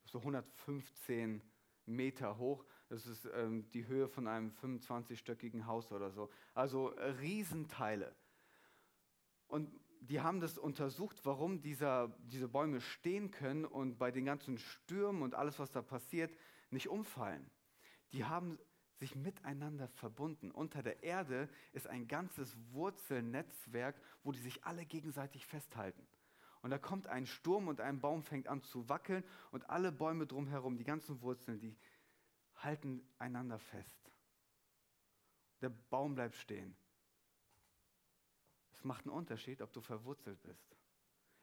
so 0.04 0.20
115 0.20 1.42
Meter 1.88 2.38
hoch. 2.38 2.64
Das 2.90 3.08
ist 3.08 3.28
ähm, 3.34 3.68
die 3.72 3.88
Höhe 3.88 4.08
von 4.08 4.28
einem 4.28 4.52
25-stöckigen 4.62 5.66
Haus 5.66 5.92
oder 5.92 6.12
so. 6.12 6.30
Also 6.54 6.92
äh, 6.92 7.10
Riesenteile. 7.14 8.16
Und 9.48 9.72
die 10.10 10.20
haben 10.20 10.42
das 10.42 10.58
untersucht, 10.58 11.22
warum 11.24 11.62
dieser, 11.62 12.10
diese 12.26 12.48
Bäume 12.48 12.82
stehen 12.82 13.32
können 13.32 13.66
und 13.66 13.98
bei 13.98 14.12
den 14.12 14.26
ganzen 14.26 14.58
Stürmen 14.58 15.22
und 15.22 15.34
alles, 15.34 15.60
was 15.60 15.72
da 15.72 15.82
passiert, 15.82 16.36
nicht 16.72 16.90
umfallen. 16.90 17.50
Die 18.12 18.26
haben 18.26 18.60
sich 19.00 19.16
miteinander 19.16 19.88
verbunden. 19.88 20.52
Unter 20.52 20.84
der 20.84 21.04
Erde 21.04 21.50
ist 21.72 21.88
ein 21.88 22.08
ganzes 22.08 22.56
Wurzelnetzwerk, 22.72 24.00
wo 24.24 24.32
die 24.32 24.40
sich 24.40 24.64
alle 24.66 24.86
gegenseitig 24.86 25.46
festhalten. 25.46 26.06
Und 26.62 26.70
da 26.70 26.78
kommt 26.78 27.08
ein 27.08 27.26
Sturm 27.26 27.68
und 27.68 27.82
ein 27.82 28.00
Baum 28.00 28.24
fängt 28.24 28.48
an 28.48 28.62
zu 28.62 28.88
wackeln 28.90 29.24
und 29.52 29.70
alle 29.70 29.92
Bäume 29.92 30.28
drumherum, 30.28 30.78
die 30.78 30.86
ganzen 30.86 31.22
Wurzeln, 31.22 31.60
die 31.60 31.76
halten 32.56 33.06
einander 33.20 33.60
fest. 33.60 34.12
Der 35.62 35.70
Baum 35.70 36.16
bleibt 36.16 36.36
stehen. 36.36 36.76
Macht 38.84 39.06
einen 39.06 39.16
Unterschied, 39.16 39.62
ob 39.62 39.72
du 39.74 39.82
verwurzelt 39.82 40.42
bist. 40.44 40.76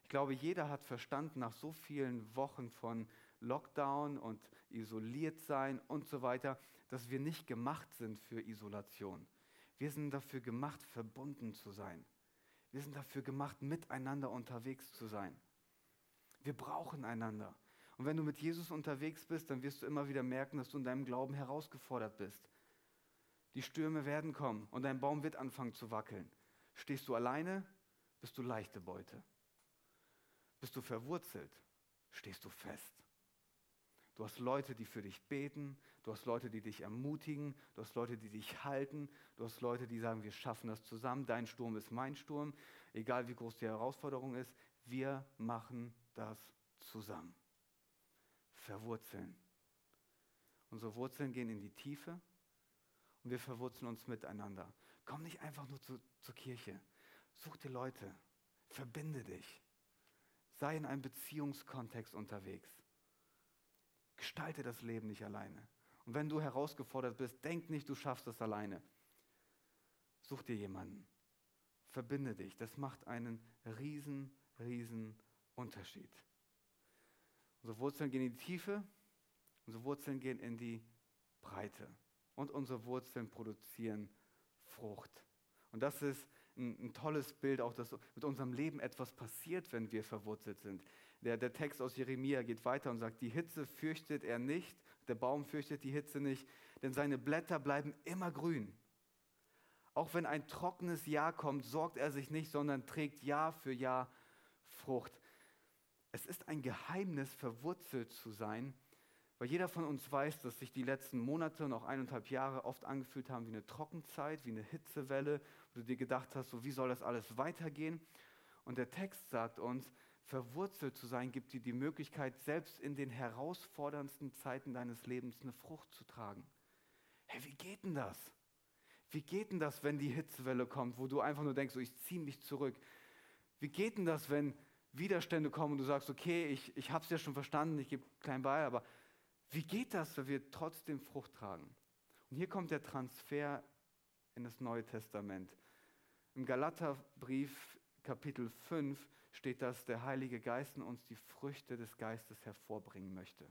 Ich 0.02 0.08
glaube, 0.08 0.34
jeder 0.34 0.68
hat 0.68 0.84
verstanden 0.84 1.40
nach 1.40 1.52
so 1.52 1.72
vielen 1.72 2.34
Wochen 2.34 2.68
von 2.70 3.08
Lockdown 3.40 4.18
und 4.18 4.40
isoliert 4.68 5.38
sein 5.40 5.80
und 5.88 6.06
so 6.06 6.22
weiter, 6.22 6.58
dass 6.88 7.08
wir 7.10 7.20
nicht 7.20 7.46
gemacht 7.46 7.92
sind 7.94 8.18
für 8.18 8.40
Isolation. 8.40 9.26
Wir 9.78 9.90
sind 9.90 10.10
dafür 10.10 10.40
gemacht, 10.40 10.82
verbunden 10.82 11.54
zu 11.54 11.70
sein. 11.70 12.04
Wir 12.72 12.82
sind 12.82 12.94
dafür 12.96 13.22
gemacht, 13.22 13.62
miteinander 13.62 14.30
unterwegs 14.30 14.92
zu 14.92 15.06
sein. 15.06 15.34
Wir 16.42 16.52
brauchen 16.52 17.04
einander. 17.04 17.54
Und 17.96 18.06
wenn 18.06 18.16
du 18.16 18.22
mit 18.22 18.40
Jesus 18.40 18.70
unterwegs 18.70 19.26
bist, 19.26 19.50
dann 19.50 19.62
wirst 19.62 19.82
du 19.82 19.86
immer 19.86 20.08
wieder 20.08 20.22
merken, 20.22 20.58
dass 20.58 20.70
du 20.70 20.78
in 20.78 20.84
deinem 20.84 21.04
Glauben 21.04 21.34
herausgefordert 21.34 22.16
bist. 22.16 22.50
Die 23.54 23.62
Stürme 23.62 24.04
werden 24.04 24.32
kommen 24.32 24.68
und 24.70 24.82
dein 24.82 25.00
Baum 25.00 25.22
wird 25.22 25.36
anfangen 25.36 25.74
zu 25.74 25.90
wackeln. 25.90 26.30
Stehst 26.80 27.08
du 27.08 27.14
alleine, 27.14 27.62
bist 28.22 28.38
du 28.38 28.42
leichte 28.42 28.80
Beute. 28.80 29.22
Bist 30.60 30.74
du 30.74 30.80
verwurzelt, 30.80 31.60
stehst 32.10 32.42
du 32.42 32.48
fest. 32.48 33.04
Du 34.14 34.24
hast 34.24 34.38
Leute, 34.38 34.74
die 34.74 34.86
für 34.86 35.02
dich 35.02 35.20
beten, 35.28 35.76
du 36.02 36.12
hast 36.12 36.24
Leute, 36.24 36.48
die 36.48 36.62
dich 36.62 36.80
ermutigen, 36.80 37.54
du 37.74 37.82
hast 37.82 37.94
Leute, 37.96 38.16
die 38.16 38.30
dich 38.30 38.64
halten, 38.64 39.10
du 39.36 39.44
hast 39.44 39.60
Leute, 39.60 39.86
die 39.86 39.98
sagen, 39.98 40.22
wir 40.22 40.32
schaffen 40.32 40.68
das 40.68 40.82
zusammen, 40.84 41.26
dein 41.26 41.46
Sturm 41.46 41.76
ist 41.76 41.90
mein 41.90 42.16
Sturm, 42.16 42.54
egal 42.94 43.28
wie 43.28 43.34
groß 43.34 43.58
die 43.58 43.66
Herausforderung 43.66 44.34
ist, 44.34 44.54
wir 44.86 45.28
machen 45.36 45.94
das 46.14 46.38
zusammen. 46.78 47.34
Verwurzeln. 48.54 49.36
Unsere 50.70 50.94
Wurzeln 50.94 51.32
gehen 51.32 51.50
in 51.50 51.60
die 51.60 51.74
Tiefe 51.74 52.18
und 53.22 53.30
wir 53.30 53.38
verwurzeln 53.38 53.88
uns 53.88 54.06
miteinander. 54.06 54.72
Komm 55.04 55.22
nicht 55.22 55.40
einfach 55.40 55.68
nur 55.68 55.80
zu, 55.80 56.00
zur 56.20 56.34
Kirche. 56.34 56.80
Such 57.34 57.56
dir 57.56 57.70
Leute. 57.70 58.14
Verbinde 58.68 59.24
dich. 59.24 59.62
Sei 60.52 60.76
in 60.76 60.86
einem 60.86 61.02
Beziehungskontext 61.02 62.14
unterwegs. 62.14 62.70
Gestalte 64.16 64.62
das 64.62 64.82
Leben 64.82 65.08
nicht 65.08 65.24
alleine. 65.24 65.66
Und 66.04 66.14
wenn 66.14 66.28
du 66.28 66.40
herausgefordert 66.40 67.16
bist, 67.16 67.42
denk 67.44 67.70
nicht, 67.70 67.88
du 67.88 67.94
schaffst 67.94 68.26
das 68.26 68.40
alleine. 68.42 68.82
Such 70.22 70.42
dir 70.42 70.56
jemanden. 70.56 71.06
Verbinde 71.90 72.34
dich. 72.34 72.56
Das 72.56 72.76
macht 72.76 73.06
einen 73.06 73.40
riesen, 73.64 74.30
riesen 74.58 75.18
Unterschied. 75.54 76.10
Unsere 77.62 77.78
Wurzeln 77.78 78.10
gehen 78.10 78.22
in 78.22 78.36
die 78.36 78.44
Tiefe, 78.44 78.84
unsere 79.66 79.84
Wurzeln 79.84 80.20
gehen 80.20 80.38
in 80.38 80.56
die 80.56 80.82
Breite 81.40 81.94
und 82.34 82.50
unsere 82.50 82.84
Wurzeln 82.84 83.28
produzieren 83.28 84.08
Frucht. 84.70 85.24
Und 85.72 85.80
das 85.82 86.02
ist 86.02 86.26
ein, 86.56 86.76
ein, 86.80 86.92
tolles 86.92 87.32
Bild, 87.32 87.60
auch 87.60 87.72
dass 87.72 87.92
mit 88.14 88.24
unserem 88.24 88.52
Leben 88.52 88.80
etwas 88.80 89.12
passiert, 89.12 89.72
wenn 89.72 89.90
wir 89.92 90.02
verwurzelt 90.02 90.60
sind. 90.60 90.82
Der, 91.20 91.36
der 91.36 91.52
Text 91.52 91.80
aus 91.82 91.96
Jeremia 91.96 92.42
geht 92.42 92.64
weiter 92.64 92.90
und 92.90 92.98
sagt, 92.98 93.20
die 93.20 93.28
Hitze 93.28 93.66
fürchtet 93.66 94.24
er 94.24 94.38
nicht, 94.38 94.76
der 95.08 95.14
Baum 95.14 95.44
fürchtet 95.44 95.84
die 95.84 95.90
Hitze 95.90 96.20
nicht, 96.20 96.48
denn 96.82 96.92
seine 96.92 97.18
Blätter 97.18 97.58
bleiben 97.58 97.94
immer 98.04 98.30
grün. 98.30 98.72
Auch 99.92 100.14
wenn 100.14 100.24
ein 100.24 100.46
trockenes 100.46 101.06
Jahr 101.06 101.32
kommt, 101.32 101.64
sorgt 101.64 101.96
er 101.96 102.10
sich 102.10 102.30
nicht, 102.30 102.50
sondern 102.50 102.86
trägt 102.86 103.22
Jahr 103.22 103.52
für 103.52 103.72
Jahr 103.72 104.10
Frucht. 104.66 105.20
Es 106.12 106.26
ist 106.26 106.48
ein 106.48 106.62
Geheimnis, 106.62 107.32
verwurzelt 107.34 108.12
zu 108.12 108.30
sein, 108.30 108.74
weil 109.40 109.48
jeder 109.48 109.68
von 109.68 109.84
uns 109.84 110.12
weiß, 110.12 110.42
dass 110.42 110.58
sich 110.58 110.70
die 110.70 110.82
letzten 110.82 111.18
Monate 111.18 111.64
und 111.64 111.72
auch 111.72 111.84
eineinhalb 111.84 112.28
Jahre 112.28 112.66
oft 112.66 112.84
angefühlt 112.84 113.30
haben 113.30 113.46
wie 113.46 113.52
eine 113.52 113.66
Trockenzeit, 113.66 114.44
wie 114.44 114.50
eine 114.50 114.60
Hitzewelle, 114.60 115.40
wo 115.72 115.80
du 115.80 115.86
dir 115.86 115.96
gedacht 115.96 116.36
hast, 116.36 116.50
so 116.50 116.62
wie 116.62 116.70
soll 116.70 116.90
das 116.90 117.00
alles 117.02 117.38
weitergehen? 117.38 118.02
Und 118.66 118.76
der 118.76 118.90
Text 118.90 119.30
sagt 119.30 119.58
uns, 119.58 119.90
verwurzelt 120.24 120.94
zu 120.94 121.06
sein, 121.06 121.32
gibt 121.32 121.54
dir 121.54 121.60
die 121.60 121.72
Möglichkeit, 121.72 122.38
selbst 122.40 122.80
in 122.80 122.96
den 122.96 123.08
herausforderndsten 123.08 124.34
Zeiten 124.34 124.74
deines 124.74 125.06
Lebens 125.06 125.40
eine 125.40 125.54
Frucht 125.54 125.90
zu 125.94 126.04
tragen. 126.04 126.44
Hey, 127.24 127.42
wie 127.42 127.54
geht 127.54 127.82
denn 127.82 127.94
das? 127.94 128.18
Wie 129.08 129.22
geht 129.22 129.52
denn 129.52 129.58
das, 129.58 129.82
wenn 129.82 129.98
die 129.98 130.10
Hitzewelle 130.10 130.66
kommt, 130.66 130.98
wo 130.98 131.06
du 131.06 131.22
einfach 131.22 131.44
nur 131.44 131.54
denkst, 131.54 131.72
so, 131.72 131.80
ich 131.80 131.96
ziehe 132.00 132.20
mich 132.20 132.42
zurück? 132.42 132.78
Wie 133.58 133.70
geht 133.70 133.96
denn 133.96 134.04
das, 134.04 134.28
wenn 134.28 134.52
Widerstände 134.92 135.48
kommen 135.48 135.72
und 135.72 135.78
du 135.78 135.84
sagst, 135.84 136.10
okay, 136.10 136.48
ich, 136.48 136.76
ich 136.76 136.90
habe 136.90 137.04
es 137.04 137.10
ja 137.10 137.16
schon 137.16 137.32
verstanden, 137.32 137.78
ich 137.78 137.88
gebe 137.88 138.04
klein 138.20 138.42
bei, 138.42 138.66
aber 138.66 138.82
wie 139.50 139.64
geht 139.64 139.94
das, 139.94 140.16
wenn 140.16 140.26
wir 140.28 140.50
trotzdem 140.50 141.00
Frucht 141.00 141.34
tragen? 141.34 141.68
Und 142.30 142.36
hier 142.36 142.48
kommt 142.48 142.70
der 142.70 142.82
Transfer 142.82 143.62
in 144.34 144.44
das 144.44 144.60
Neue 144.60 144.84
Testament. 144.84 145.56
Im 146.34 146.46
Galaterbrief 146.46 147.78
Kapitel 148.02 148.48
5 148.68 149.08
steht, 149.32 149.62
dass 149.62 149.84
der 149.84 150.04
Heilige 150.04 150.40
Geist 150.40 150.76
in 150.76 150.82
uns 150.82 151.04
die 151.06 151.16
Früchte 151.16 151.76
des 151.76 151.96
Geistes 151.96 152.44
hervorbringen 152.44 153.12
möchte. 153.12 153.46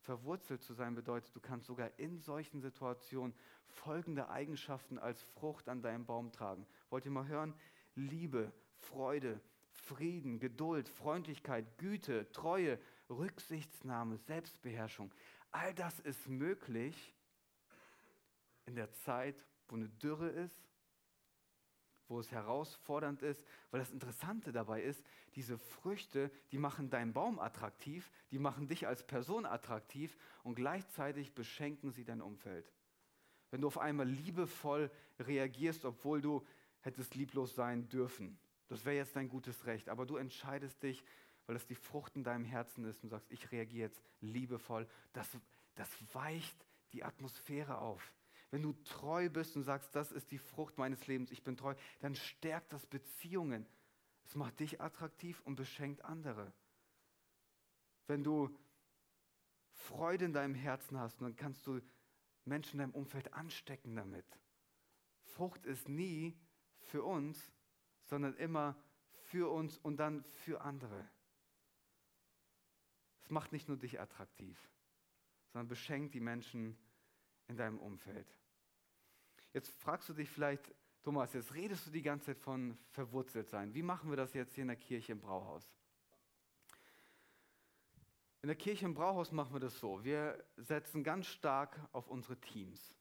Verwurzelt 0.00 0.62
zu 0.62 0.74
sein 0.74 0.94
bedeutet, 0.94 1.34
du 1.34 1.40
kannst 1.40 1.66
sogar 1.66 1.90
in 1.98 2.18
solchen 2.18 2.60
Situationen 2.60 3.34
folgende 3.66 4.28
Eigenschaften 4.28 4.98
als 4.98 5.22
Frucht 5.22 5.68
an 5.68 5.82
deinem 5.82 6.06
Baum 6.06 6.32
tragen. 6.32 6.66
Wollt 6.88 7.04
ihr 7.04 7.10
mal 7.10 7.26
hören? 7.26 7.54
Liebe, 7.94 8.52
Freude, 8.76 9.40
Frieden, 9.70 10.38
Geduld, 10.40 10.88
Freundlichkeit, 10.88 11.78
Güte, 11.78 12.30
Treue, 12.32 12.78
Rücksichtsnahme, 13.10 14.16
Selbstbeherrschung. 14.16 15.12
All 15.50 15.74
das 15.74 15.98
ist 16.00 16.28
möglich 16.28 17.14
in 18.66 18.74
der 18.76 18.92
Zeit, 18.92 19.44
wo 19.68 19.76
eine 19.76 19.88
Dürre 19.88 20.28
ist, 20.28 20.70
wo 22.08 22.18
es 22.18 22.30
herausfordernd 22.32 23.22
ist, 23.22 23.44
weil 23.70 23.80
das 23.80 23.92
Interessante 23.92 24.52
dabei 24.52 24.82
ist, 24.82 25.04
diese 25.36 25.58
Früchte, 25.58 26.30
die 26.50 26.58
machen 26.58 26.90
deinen 26.90 27.12
Baum 27.12 27.38
attraktiv, 27.38 28.10
die 28.32 28.38
machen 28.38 28.66
dich 28.66 28.86
als 28.86 29.06
Person 29.06 29.46
attraktiv 29.46 30.16
und 30.42 30.56
gleichzeitig 30.56 31.34
beschenken 31.34 31.92
sie 31.92 32.04
dein 32.04 32.20
Umfeld. 32.20 32.72
Wenn 33.50 33.60
du 33.60 33.68
auf 33.68 33.78
einmal 33.78 34.08
liebevoll 34.08 34.90
reagierst, 35.20 35.84
obwohl 35.84 36.20
du 36.20 36.44
hättest 36.80 37.14
lieblos 37.14 37.54
sein 37.54 37.88
dürfen, 37.88 38.38
das 38.68 38.84
wäre 38.84 38.96
jetzt 38.96 39.16
dein 39.16 39.28
gutes 39.28 39.66
Recht, 39.66 39.88
aber 39.88 40.06
du 40.06 40.16
entscheidest 40.16 40.82
dich, 40.82 41.04
weil 41.50 41.54
das 41.54 41.66
die 41.66 41.74
Frucht 41.74 42.14
in 42.14 42.22
deinem 42.22 42.44
Herzen 42.44 42.84
ist 42.84 43.02
und 43.02 43.08
sagst, 43.08 43.28
ich 43.28 43.50
reagiere 43.50 43.88
jetzt 43.88 44.00
liebevoll, 44.20 44.88
das, 45.12 45.28
das 45.74 45.88
weicht 46.14 46.64
die 46.92 47.02
Atmosphäre 47.02 47.78
auf. 47.78 48.14
Wenn 48.52 48.62
du 48.62 48.72
treu 48.84 49.28
bist 49.28 49.56
und 49.56 49.64
sagst, 49.64 49.92
das 49.96 50.12
ist 50.12 50.30
die 50.30 50.38
Frucht 50.38 50.78
meines 50.78 51.08
Lebens, 51.08 51.32
ich 51.32 51.42
bin 51.42 51.56
treu, 51.56 51.74
dann 51.98 52.14
stärkt 52.14 52.72
das 52.72 52.86
Beziehungen. 52.86 53.66
Es 54.22 54.36
macht 54.36 54.60
dich 54.60 54.80
attraktiv 54.80 55.40
und 55.40 55.56
beschenkt 55.56 56.04
andere. 56.04 56.52
Wenn 58.06 58.22
du 58.22 58.56
Freude 59.72 60.26
in 60.26 60.32
deinem 60.32 60.54
Herzen 60.54 61.00
hast, 61.00 61.20
dann 61.20 61.34
kannst 61.34 61.66
du 61.66 61.80
Menschen 62.44 62.74
in 62.74 62.78
deinem 62.78 62.94
Umfeld 62.94 63.34
anstecken 63.34 63.96
damit. 63.96 64.38
Frucht 65.24 65.66
ist 65.66 65.88
nie 65.88 66.38
für 66.78 67.02
uns, 67.02 67.50
sondern 68.04 68.36
immer 68.36 68.76
für 69.24 69.50
uns 69.50 69.78
und 69.78 69.96
dann 69.96 70.22
für 70.22 70.60
andere. 70.60 71.10
Macht 73.30 73.52
nicht 73.52 73.68
nur 73.68 73.76
dich 73.76 74.00
attraktiv, 74.00 74.58
sondern 75.52 75.68
beschenkt 75.68 76.14
die 76.14 76.20
Menschen 76.20 76.76
in 77.48 77.56
deinem 77.56 77.78
Umfeld. 77.78 78.26
Jetzt 79.52 79.70
fragst 79.80 80.08
du 80.08 80.14
dich 80.14 80.28
vielleicht, 80.28 80.74
Thomas, 81.02 81.32
jetzt 81.32 81.54
redest 81.54 81.86
du 81.86 81.90
die 81.90 82.02
ganze 82.02 82.26
Zeit 82.26 82.38
von 82.38 82.76
verwurzelt 82.90 83.48
sein. 83.48 83.74
Wie 83.74 83.82
machen 83.82 84.10
wir 84.10 84.16
das 84.16 84.34
jetzt 84.34 84.54
hier 84.54 84.62
in 84.62 84.68
der 84.68 84.76
Kirche 84.76 85.12
im 85.12 85.20
Brauhaus? 85.20 85.66
In 88.42 88.48
der 88.48 88.56
Kirche 88.56 88.84
im 88.84 88.94
Brauhaus 88.94 89.32
machen 89.32 89.52
wir 89.52 89.60
das 89.60 89.78
so. 89.78 90.02
Wir 90.02 90.42
setzen 90.56 91.04
ganz 91.04 91.26
stark 91.26 91.78
auf 91.92 92.08
unsere 92.08 92.40
Teams. 92.40 92.94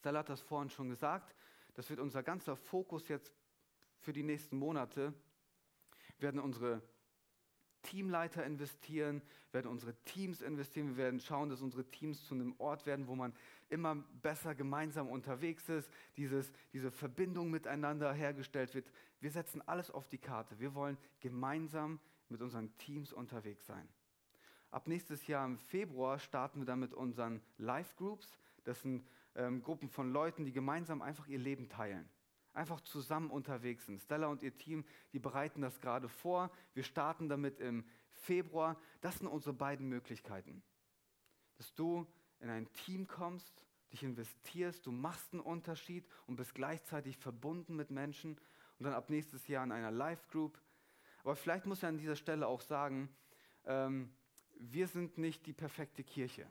Stella 0.00 0.20
hat 0.20 0.28
das 0.28 0.40
vorhin 0.40 0.70
schon 0.70 0.88
gesagt. 0.88 1.34
Das 1.74 1.88
wird 1.88 2.00
unser 2.00 2.22
ganzer 2.22 2.56
Fokus 2.56 3.08
jetzt 3.08 3.32
für 4.00 4.12
die 4.12 4.22
nächsten 4.22 4.56
Monate. 4.56 5.14
Wir 6.18 6.28
werden 6.28 6.40
unsere 6.40 6.82
Teamleiter 7.84 8.44
investieren, 8.44 9.22
werden 9.52 9.70
unsere 9.70 9.94
Teams 10.04 10.42
investieren, 10.42 10.88
wir 10.88 10.96
werden 10.96 11.20
schauen, 11.20 11.48
dass 11.48 11.62
unsere 11.62 11.84
Teams 11.84 12.24
zu 12.24 12.34
einem 12.34 12.54
Ort 12.58 12.86
werden, 12.86 13.06
wo 13.06 13.14
man 13.14 13.32
immer 13.68 13.94
besser 14.20 14.54
gemeinsam 14.54 15.08
unterwegs 15.08 15.68
ist, 15.68 15.88
dieses, 16.16 16.52
diese 16.72 16.90
Verbindung 16.90 17.50
miteinander 17.50 18.12
hergestellt 18.12 18.74
wird. 18.74 18.90
Wir 19.20 19.30
setzen 19.30 19.62
alles 19.66 19.90
auf 19.90 20.08
die 20.08 20.18
Karte. 20.18 20.58
Wir 20.58 20.74
wollen 20.74 20.98
gemeinsam 21.20 22.00
mit 22.28 22.42
unseren 22.42 22.76
Teams 22.78 23.12
unterwegs 23.12 23.66
sein. 23.66 23.88
Ab 24.70 24.88
nächstes 24.88 25.26
Jahr 25.28 25.46
im 25.46 25.58
Februar 25.58 26.18
starten 26.18 26.60
wir 26.60 26.66
dann 26.66 26.80
mit 26.80 26.92
unseren 26.92 27.40
Live-Groups. 27.58 28.36
Das 28.64 28.82
sind 28.82 29.06
ähm, 29.36 29.62
Gruppen 29.62 29.88
von 29.88 30.12
Leuten, 30.12 30.44
die 30.44 30.52
gemeinsam 30.52 31.00
einfach 31.00 31.28
ihr 31.28 31.38
Leben 31.38 31.68
teilen 31.68 32.08
einfach 32.54 32.80
zusammen 32.80 33.30
unterwegs 33.30 33.86
sind. 33.86 34.00
Stella 34.00 34.28
und 34.28 34.42
ihr 34.42 34.56
Team, 34.56 34.84
die 35.12 35.18
bereiten 35.18 35.60
das 35.60 35.80
gerade 35.80 36.08
vor. 36.08 36.50
Wir 36.72 36.84
starten 36.84 37.28
damit 37.28 37.60
im 37.60 37.84
Februar. 38.12 38.80
Das 39.00 39.18
sind 39.18 39.26
unsere 39.26 39.54
beiden 39.54 39.88
Möglichkeiten. 39.88 40.62
Dass 41.56 41.74
du 41.74 42.06
in 42.40 42.50
ein 42.50 42.72
Team 42.72 43.06
kommst, 43.06 43.64
dich 43.92 44.02
investierst, 44.02 44.86
du 44.86 44.92
machst 44.92 45.32
einen 45.32 45.40
Unterschied 45.40 46.06
und 46.26 46.36
bist 46.36 46.54
gleichzeitig 46.54 47.16
verbunden 47.16 47.76
mit 47.76 47.90
Menschen 47.90 48.38
und 48.78 48.84
dann 48.84 48.94
ab 48.94 49.10
nächstes 49.10 49.46
Jahr 49.48 49.64
in 49.64 49.72
einer 49.72 49.90
Live-Group. 49.90 50.60
Aber 51.22 51.36
vielleicht 51.36 51.66
muss 51.66 51.78
ich 51.78 51.86
an 51.86 51.98
dieser 51.98 52.16
Stelle 52.16 52.46
auch 52.46 52.60
sagen, 52.60 53.08
ähm, 53.64 54.12
wir 54.58 54.88
sind 54.88 55.18
nicht 55.18 55.46
die 55.46 55.52
perfekte 55.52 56.04
Kirche. 56.04 56.50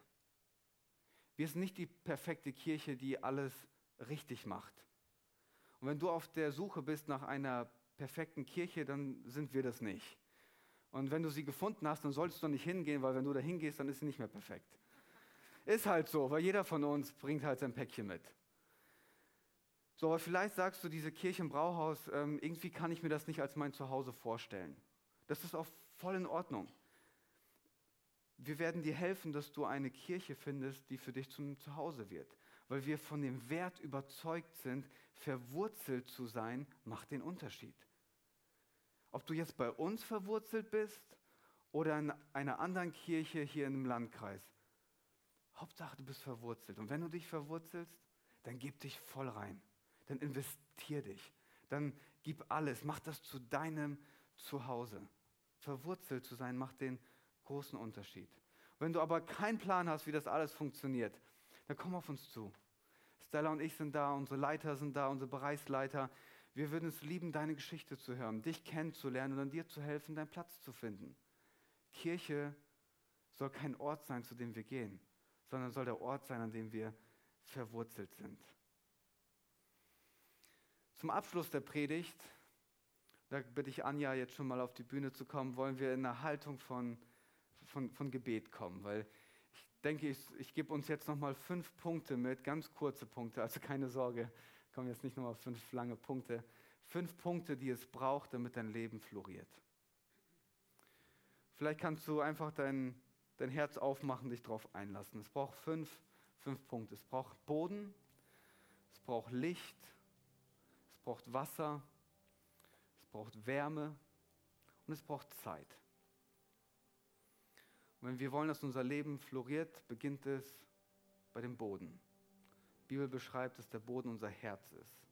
Wir 1.35 1.47
sind 1.47 1.61
nicht 1.61 1.77
die 1.77 1.85
perfekte 1.85 2.53
Kirche, 2.53 2.95
die 2.95 3.21
alles 3.23 3.53
richtig 3.99 4.45
macht. 4.45 4.73
Und 5.83 5.89
wenn 5.89 5.99
du 5.99 6.09
auf 6.09 6.29
der 6.29 6.53
Suche 6.53 6.81
bist 6.81 7.09
nach 7.09 7.23
einer 7.23 7.69
perfekten 7.97 8.45
Kirche, 8.45 8.85
dann 8.85 9.21
sind 9.25 9.53
wir 9.53 9.61
das 9.63 9.81
nicht. 9.81 10.17
Und 10.91 11.11
wenn 11.11 11.23
du 11.23 11.29
sie 11.29 11.43
gefunden 11.43 11.85
hast, 11.89 12.05
dann 12.05 12.13
solltest 12.13 12.41
du 12.41 12.47
nicht 12.47 12.63
hingehen, 12.63 13.01
weil 13.01 13.15
wenn 13.15 13.25
du 13.25 13.33
da 13.33 13.41
hingehst, 13.41 13.81
dann 13.81 13.89
ist 13.89 13.99
sie 13.99 14.05
nicht 14.05 14.17
mehr 14.17 14.29
perfekt. 14.29 14.79
Ist 15.65 15.85
halt 15.85 16.07
so, 16.07 16.29
weil 16.31 16.41
jeder 16.41 16.63
von 16.63 16.85
uns 16.85 17.11
bringt 17.11 17.43
halt 17.43 17.59
sein 17.59 17.73
Päckchen 17.73 18.07
mit. 18.07 18.21
So, 19.95 20.07
aber 20.07 20.19
vielleicht 20.19 20.55
sagst 20.55 20.81
du, 20.85 20.87
diese 20.87 21.11
Kirche 21.11 21.41
im 21.41 21.49
Brauhaus, 21.49 22.09
ähm, 22.13 22.39
irgendwie 22.41 22.69
kann 22.69 22.93
ich 22.93 23.03
mir 23.03 23.09
das 23.09 23.27
nicht 23.27 23.41
als 23.41 23.57
mein 23.57 23.73
Zuhause 23.73 24.13
vorstellen. 24.13 24.77
Das 25.27 25.43
ist 25.43 25.53
auch 25.53 25.67
voll 25.97 26.15
in 26.15 26.25
Ordnung. 26.25 26.71
Wir 28.37 28.57
werden 28.57 28.83
dir 28.83 28.95
helfen, 28.95 29.33
dass 29.33 29.51
du 29.51 29.65
eine 29.65 29.91
Kirche 29.91 30.33
findest, 30.33 30.89
die 30.89 30.97
für 30.97 31.11
dich 31.11 31.29
zum 31.29 31.57
Zuhause 31.57 32.09
wird 32.09 32.33
weil 32.73 32.87
wir 32.87 32.97
von 32.97 33.21
dem 33.21 33.51
Wert 33.51 33.79
überzeugt 33.81 34.55
sind, 34.55 34.89
verwurzelt 35.13 36.07
zu 36.07 36.25
sein, 36.25 36.65
macht 36.85 37.11
den 37.11 37.21
Unterschied. 37.21 37.75
Ob 39.11 39.27
du 39.27 39.35
jetzt 39.35 39.57
bei 39.57 39.69
uns 39.69 40.03
verwurzelt 40.03 40.71
bist 40.71 41.03
oder 41.71 41.99
in 41.99 42.11
einer 42.33 42.59
anderen 42.59 42.91
Kirche 42.91 43.41
hier 43.41 43.67
im 43.67 43.85
Landkreis. 43.85 44.41
Hauptsache, 45.55 45.95
du 45.97 46.03
bist 46.03 46.23
verwurzelt. 46.23 46.79
Und 46.79 46.89
wenn 46.89 47.01
du 47.01 47.09
dich 47.09 47.27
verwurzelst, 47.27 47.95
dann 48.41 48.57
gib 48.57 48.79
dich 48.79 48.99
voll 48.99 49.29
rein. 49.29 49.61
Dann 50.07 50.17
investier 50.17 51.03
dich. 51.03 51.31
Dann 51.69 51.93
gib 52.23 52.43
alles. 52.51 52.83
Mach 52.83 52.99
das 53.01 53.21
zu 53.21 53.37
deinem 53.37 53.99
Zuhause. 54.35 54.99
Verwurzelt 55.59 56.25
zu 56.25 56.33
sein 56.33 56.57
macht 56.57 56.81
den 56.81 56.97
großen 57.43 57.77
Unterschied. 57.77 58.31
Wenn 58.79 58.93
du 58.93 58.99
aber 58.99 59.21
keinen 59.21 59.59
Plan 59.59 59.87
hast, 59.87 60.07
wie 60.07 60.11
das 60.11 60.25
alles 60.25 60.55
funktioniert, 60.55 61.21
dann 61.67 61.77
komm 61.77 61.93
auf 61.93 62.09
uns 62.09 62.31
zu. 62.31 62.51
Stella 63.33 63.49
und 63.49 63.61
ich 63.61 63.73
sind 63.73 63.95
da, 63.95 64.13
unsere 64.13 64.39
Leiter 64.39 64.75
sind 64.75 64.95
da, 64.95 65.07
unsere 65.07 65.27
Bereichsleiter. 65.27 66.11
Wir 66.53 66.69
würden 66.69 66.89
es 66.89 67.01
lieben, 67.01 67.31
deine 67.31 67.55
Geschichte 67.55 67.97
zu 67.97 68.15
hören, 68.15 68.43
dich 68.43 68.63
kennenzulernen 68.63 69.33
und 69.33 69.39
an 69.39 69.49
dir 69.49 69.65
zu 69.65 69.81
helfen, 69.81 70.13
deinen 70.13 70.29
Platz 70.29 70.61
zu 70.61 70.71
finden. 70.71 71.15
Kirche 71.93 72.55
soll 73.31 73.49
kein 73.49 73.75
Ort 73.77 74.05
sein, 74.05 74.23
zu 74.23 74.35
dem 74.35 74.53
wir 74.53 74.63
gehen, 74.63 74.99
sondern 75.47 75.71
soll 75.71 75.85
der 75.85 75.99
Ort 75.99 76.27
sein, 76.27 76.41
an 76.41 76.51
dem 76.51 76.71
wir 76.71 76.93
verwurzelt 77.41 78.13
sind. 78.13 78.37
Zum 80.93 81.09
Abschluss 81.09 81.49
der 81.49 81.61
Predigt, 81.61 82.23
da 83.29 83.39
bitte 83.39 83.71
ich 83.71 83.83
Anja 83.83 84.13
jetzt 84.13 84.35
schon 84.35 84.45
mal 84.45 84.61
auf 84.61 84.75
die 84.75 84.83
Bühne 84.83 85.11
zu 85.11 85.25
kommen, 85.25 85.55
wollen 85.55 85.79
wir 85.79 85.95
in 85.95 86.05
eine 86.05 86.21
Haltung 86.21 86.59
von, 86.59 86.99
von, 87.63 87.89
von 87.89 88.11
Gebet 88.11 88.51
kommen, 88.51 88.83
weil 88.83 89.07
denke 89.83 90.09
ich, 90.09 90.17
ich 90.39 90.53
gebe 90.53 90.73
uns 90.73 90.87
jetzt 90.87 91.07
nochmal 91.07 91.35
fünf 91.35 91.75
Punkte 91.77 92.17
mit, 92.17 92.43
ganz 92.43 92.73
kurze 92.73 93.05
Punkte, 93.05 93.41
also 93.41 93.59
keine 93.59 93.89
Sorge, 93.89 94.31
kommen 94.73 94.87
jetzt 94.87 95.03
nicht 95.03 95.15
nochmal 95.15 95.35
fünf 95.35 95.71
lange 95.71 95.95
Punkte. 95.95 96.43
Fünf 96.87 97.15
Punkte, 97.17 97.55
die 97.55 97.69
es 97.69 97.85
braucht, 97.85 98.33
damit 98.33 98.57
dein 98.57 98.71
Leben 98.71 98.99
floriert. 98.99 99.47
Vielleicht 101.55 101.79
kannst 101.79 102.07
du 102.07 102.21
einfach 102.21 102.51
dein, 102.51 102.99
dein 103.37 103.49
Herz 103.49 103.77
aufmachen, 103.77 104.29
dich 104.29 104.41
darauf 104.41 104.67
einlassen. 104.75 105.19
Es 105.19 105.29
braucht 105.29 105.55
fünf, 105.59 105.89
fünf 106.39 106.65
Punkte. 106.67 106.95
Es 106.95 107.03
braucht 107.03 107.45
Boden, 107.45 107.93
es 108.91 108.99
braucht 108.99 109.31
Licht, 109.31 109.77
es 110.93 110.99
braucht 111.01 111.31
Wasser, 111.31 111.81
es 113.01 113.07
braucht 113.07 113.45
Wärme 113.45 113.95
und 114.87 114.93
es 114.93 115.01
braucht 115.01 115.33
Zeit. 115.35 115.77
Und 118.03 118.09
wenn 118.09 118.19
wir 118.19 118.33
wollen, 118.33 118.49
dass 118.49 118.61
unser 118.61 118.83
Leben 118.83 119.17
floriert, 119.17 119.87
beginnt 119.87 120.25
es 120.25 120.59
bei 121.31 121.39
dem 121.39 121.55
Boden. 121.55 122.01
Die 122.81 122.87
Bibel 122.89 123.07
beschreibt, 123.07 123.57
dass 123.57 123.69
der 123.69 123.79
Boden 123.79 124.09
unser 124.09 124.27
Herz 124.27 124.73
ist. 124.73 125.07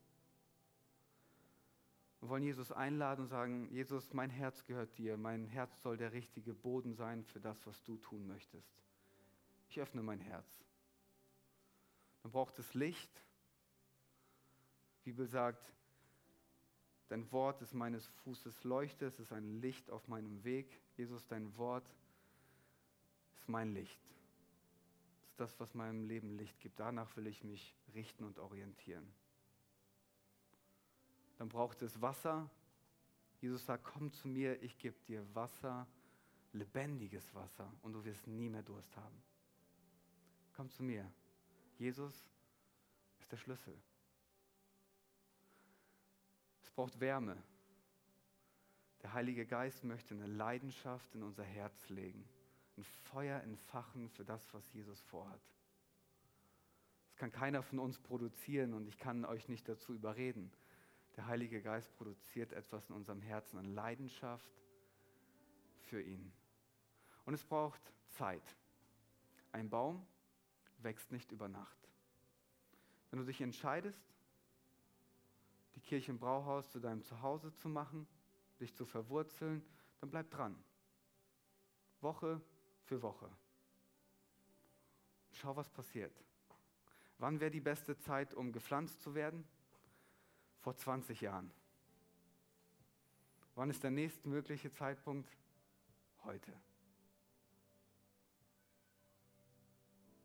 Wir 2.20 2.28
wollen 2.28 2.42
Jesus 2.42 2.70
einladen 2.70 3.22
und 3.22 3.28
sagen, 3.28 3.66
Jesus, 3.70 4.12
mein 4.12 4.28
Herz 4.28 4.66
gehört 4.66 4.98
dir, 4.98 5.16
mein 5.16 5.46
Herz 5.46 5.80
soll 5.80 5.96
der 5.96 6.12
richtige 6.12 6.52
Boden 6.52 6.92
sein 6.92 7.24
für 7.24 7.40
das, 7.40 7.66
was 7.66 7.82
du 7.82 7.96
tun 7.96 8.26
möchtest. 8.26 8.70
Ich 9.70 9.80
öffne 9.80 10.02
mein 10.02 10.20
Herz. 10.20 10.62
Dann 12.22 12.30
braucht 12.30 12.58
es 12.58 12.74
Licht. 12.74 13.24
Die 14.98 15.12
Bibel 15.12 15.26
sagt, 15.26 15.72
dein 17.08 17.32
Wort 17.32 17.62
ist 17.62 17.72
meines 17.72 18.06
Fußes 18.06 18.64
Leuchte, 18.64 19.06
es 19.06 19.18
ist 19.18 19.32
ein 19.32 19.62
Licht 19.62 19.90
auf 19.90 20.08
meinem 20.08 20.44
Weg. 20.44 20.78
Jesus, 20.98 21.26
dein 21.26 21.56
Wort 21.56 21.90
ist 23.42 23.48
mein 23.48 23.74
Licht. 23.74 23.98
Das 25.20 25.30
ist 25.30 25.40
das, 25.40 25.60
was 25.60 25.74
meinem 25.74 26.04
Leben 26.04 26.36
Licht 26.36 26.60
gibt. 26.60 26.78
Danach 26.78 27.16
will 27.16 27.26
ich 27.26 27.42
mich 27.42 27.74
richten 27.92 28.22
und 28.22 28.38
orientieren. 28.38 29.12
Dann 31.38 31.48
braucht 31.48 31.82
es 31.82 32.00
Wasser. 32.00 32.48
Jesus 33.40 33.66
sagt, 33.66 33.82
komm 33.82 34.12
zu 34.12 34.28
mir, 34.28 34.62
ich 34.62 34.78
gebe 34.78 34.96
dir 35.08 35.26
Wasser, 35.34 35.88
lebendiges 36.52 37.34
Wasser 37.34 37.68
und 37.82 37.94
du 37.94 38.04
wirst 38.04 38.28
nie 38.28 38.48
mehr 38.48 38.62
Durst 38.62 38.96
haben. 38.96 39.22
Komm 40.54 40.70
zu 40.70 40.84
mir. 40.84 41.10
Jesus 41.78 42.14
ist 43.18 43.32
der 43.32 43.38
Schlüssel. 43.38 43.76
Es 46.62 46.70
braucht 46.70 47.00
Wärme. 47.00 47.42
Der 49.02 49.12
Heilige 49.14 49.46
Geist 49.46 49.82
möchte 49.82 50.14
eine 50.14 50.26
Leidenschaft 50.26 51.12
in 51.16 51.24
unser 51.24 51.42
Herz 51.42 51.88
legen 51.88 52.24
ein 52.76 52.84
Feuer 52.84 53.40
entfachen 53.40 54.08
für 54.10 54.24
das, 54.24 54.52
was 54.54 54.72
Jesus 54.72 55.00
vorhat. 55.02 55.40
Das 57.06 57.16
kann 57.16 57.32
keiner 57.32 57.62
von 57.62 57.78
uns 57.78 57.98
produzieren 57.98 58.72
und 58.74 58.86
ich 58.86 58.98
kann 58.98 59.24
euch 59.24 59.48
nicht 59.48 59.68
dazu 59.68 59.94
überreden. 59.94 60.50
Der 61.16 61.26
Heilige 61.26 61.60
Geist 61.60 61.94
produziert 61.96 62.52
etwas 62.52 62.88
in 62.88 62.96
unserem 62.96 63.20
Herzen 63.20 63.58
an 63.58 63.74
Leidenschaft 63.74 64.50
für 65.82 66.00
ihn. 66.00 66.32
Und 67.24 67.34
es 67.34 67.44
braucht 67.44 67.80
Zeit. 68.08 68.56
Ein 69.52 69.68
Baum 69.68 70.06
wächst 70.78 71.12
nicht 71.12 71.30
über 71.30 71.48
Nacht. 71.48 71.78
Wenn 73.10 73.18
du 73.18 73.26
dich 73.26 73.42
entscheidest, 73.42 74.02
die 75.74 75.80
Kirche 75.80 76.12
im 76.12 76.18
Brauhaus 76.18 76.70
zu 76.70 76.80
deinem 76.80 77.02
Zuhause 77.02 77.54
zu 77.54 77.68
machen, 77.68 78.06
dich 78.58 78.74
zu 78.74 78.86
verwurzeln, 78.86 79.62
dann 80.00 80.10
bleib 80.10 80.30
dran. 80.30 80.56
Woche 82.00 82.40
für 82.84 83.02
Woche. 83.02 83.30
Schau, 85.32 85.56
was 85.56 85.68
passiert. 85.68 86.12
Wann 87.18 87.40
wäre 87.40 87.50
die 87.50 87.60
beste 87.60 87.96
Zeit, 87.98 88.34
um 88.34 88.52
gepflanzt 88.52 89.00
zu 89.00 89.14
werden? 89.14 89.46
Vor 90.60 90.76
20 90.76 91.20
Jahren. 91.20 91.50
Wann 93.54 93.70
ist 93.70 93.82
der 93.82 93.90
nächstmögliche 93.90 94.72
Zeitpunkt? 94.72 95.36
Heute. 96.24 96.52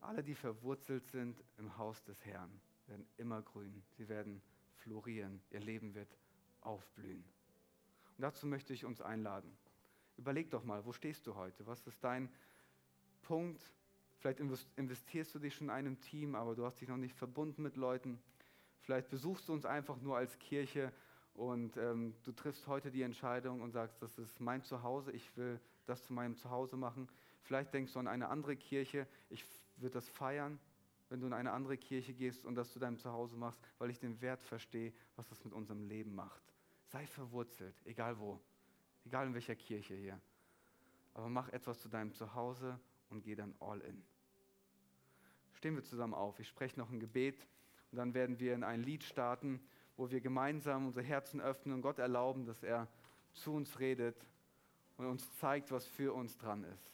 Alle, 0.02 0.24
die 0.24 0.36
verwurzelt 0.36 1.08
sind 1.08 1.44
im 1.58 1.78
Haus 1.78 2.04
des 2.04 2.24
Herrn, 2.26 2.62
werden 2.86 3.08
immer 3.18 3.42
grün. 3.42 3.84
Sie 3.98 4.08
werden 4.08 4.42
florieren. 4.76 5.42
Ihr 5.50 5.60
Leben 5.60 5.94
wird 5.94 6.18
aufblühen. 6.62 7.24
Und 8.18 8.22
dazu 8.22 8.48
möchte 8.48 8.74
ich 8.74 8.86
uns 8.86 9.02
einladen. 9.02 9.58
Überleg 10.16 10.50
doch 10.50 10.64
mal, 10.64 10.86
wo 10.86 10.94
stehst 10.94 11.28
du 11.28 11.36
heute? 11.36 11.68
Was 11.68 11.86
ist 11.86 12.04
dein 12.04 12.30
Punkt? 13.28 13.62
Vielleicht 14.20 14.40
investierst 14.78 15.36
du 15.36 15.40
dich 15.40 15.54
schon 15.54 15.68
in 15.68 15.72
einem 15.72 16.00
Team, 16.00 16.34
aber 16.34 16.56
du 16.56 16.66
hast 16.66 16.80
dich 16.80 16.88
noch 16.88 16.96
nicht 16.96 17.14
verbunden 17.14 17.62
mit 17.62 17.76
Leuten. 17.76 18.20
Vielleicht 18.80 19.10
besuchst 19.10 19.50
du 19.50 19.54
uns 19.54 19.66
einfach 19.66 19.98
nur 20.02 20.16
als 20.16 20.40
Kirche 20.40 20.94
und 21.34 21.76
ähm, 21.76 22.16
du 22.24 22.32
triffst 22.32 22.68
heute 22.68 22.90
die 22.90 23.02
Entscheidung 23.02 23.62
und 23.62 23.72
sagst, 23.72 24.02
das 24.02 24.18
ist 24.18 24.40
mein 24.40 24.64
Zuhause, 24.64 25.12
ich 25.12 25.36
will 25.36 25.60
das 25.86 26.04
zu 26.04 26.14
meinem 26.14 26.38
Zuhause 26.38 26.78
machen. 26.78 27.10
Vielleicht 27.44 27.74
denkst 27.74 27.94
du 27.94 28.00
an 28.00 28.08
eine 28.08 28.30
andere 28.30 28.56
Kirche, 28.56 29.08
ich 29.30 29.46
würde 29.76 29.96
das 29.96 30.08
feiern, 30.08 30.58
wenn 31.10 31.20
du 31.20 31.28
in 31.28 31.34
eine 31.34 31.52
andere 31.52 31.78
Kirche 31.78 32.14
gehst 32.14 32.46
und 32.46 32.56
das 32.56 32.72
zu 32.72 32.80
deinem 32.80 32.98
Zuhause 32.98 33.36
machst, 33.36 33.60
weil 33.78 33.90
ich 33.90 34.00
den 34.00 34.22
Wert 34.22 34.42
verstehe, 34.42 34.94
was 35.18 35.28
das 35.28 35.44
mit 35.44 35.54
unserem 35.54 35.84
Leben 35.84 36.16
macht. 36.16 36.42
Sei 36.86 37.06
verwurzelt, 37.06 37.76
egal 37.84 38.18
wo, 38.20 38.40
egal 39.04 39.28
in 39.28 39.34
welcher 39.34 39.56
Kirche 39.56 39.96
hier. 39.96 40.20
Aber 41.14 41.28
mach 41.28 41.50
etwas 41.50 41.82
zu 41.82 41.90
deinem 41.90 42.14
Zuhause 42.14 42.80
und 43.10 43.24
geh 43.24 43.36
dann 43.36 43.56
all 43.60 43.80
in. 43.82 44.04
Stehen 45.54 45.76
wir 45.76 45.84
zusammen 45.84 46.14
auf. 46.14 46.40
Ich 46.40 46.48
spreche 46.48 46.80
noch 46.80 46.90
ein 46.92 47.00
Gebet 47.00 47.48
und 47.92 47.98
dann 47.98 48.14
werden 48.14 48.40
wir 48.40 48.54
in 48.54 48.64
ein 48.64 48.84
Lied 48.84 49.04
starten, 49.04 49.60
wo 49.96 50.12
wir 50.12 50.22
gemeinsam 50.22 50.88
unsere 50.88 51.06
Herzen 51.06 51.42
öffnen 51.42 51.76
und 51.76 51.82
Gott 51.82 52.00
erlauben, 52.00 52.46
dass 52.46 52.64
er 52.64 52.88
zu 53.34 53.54
uns 53.54 53.80
redet 53.80 54.16
und 54.98 55.06
uns 55.06 55.32
zeigt, 55.38 55.72
was 55.72 55.86
für 55.86 56.14
uns 56.14 56.38
dran 56.38 56.64
ist. 56.64 56.92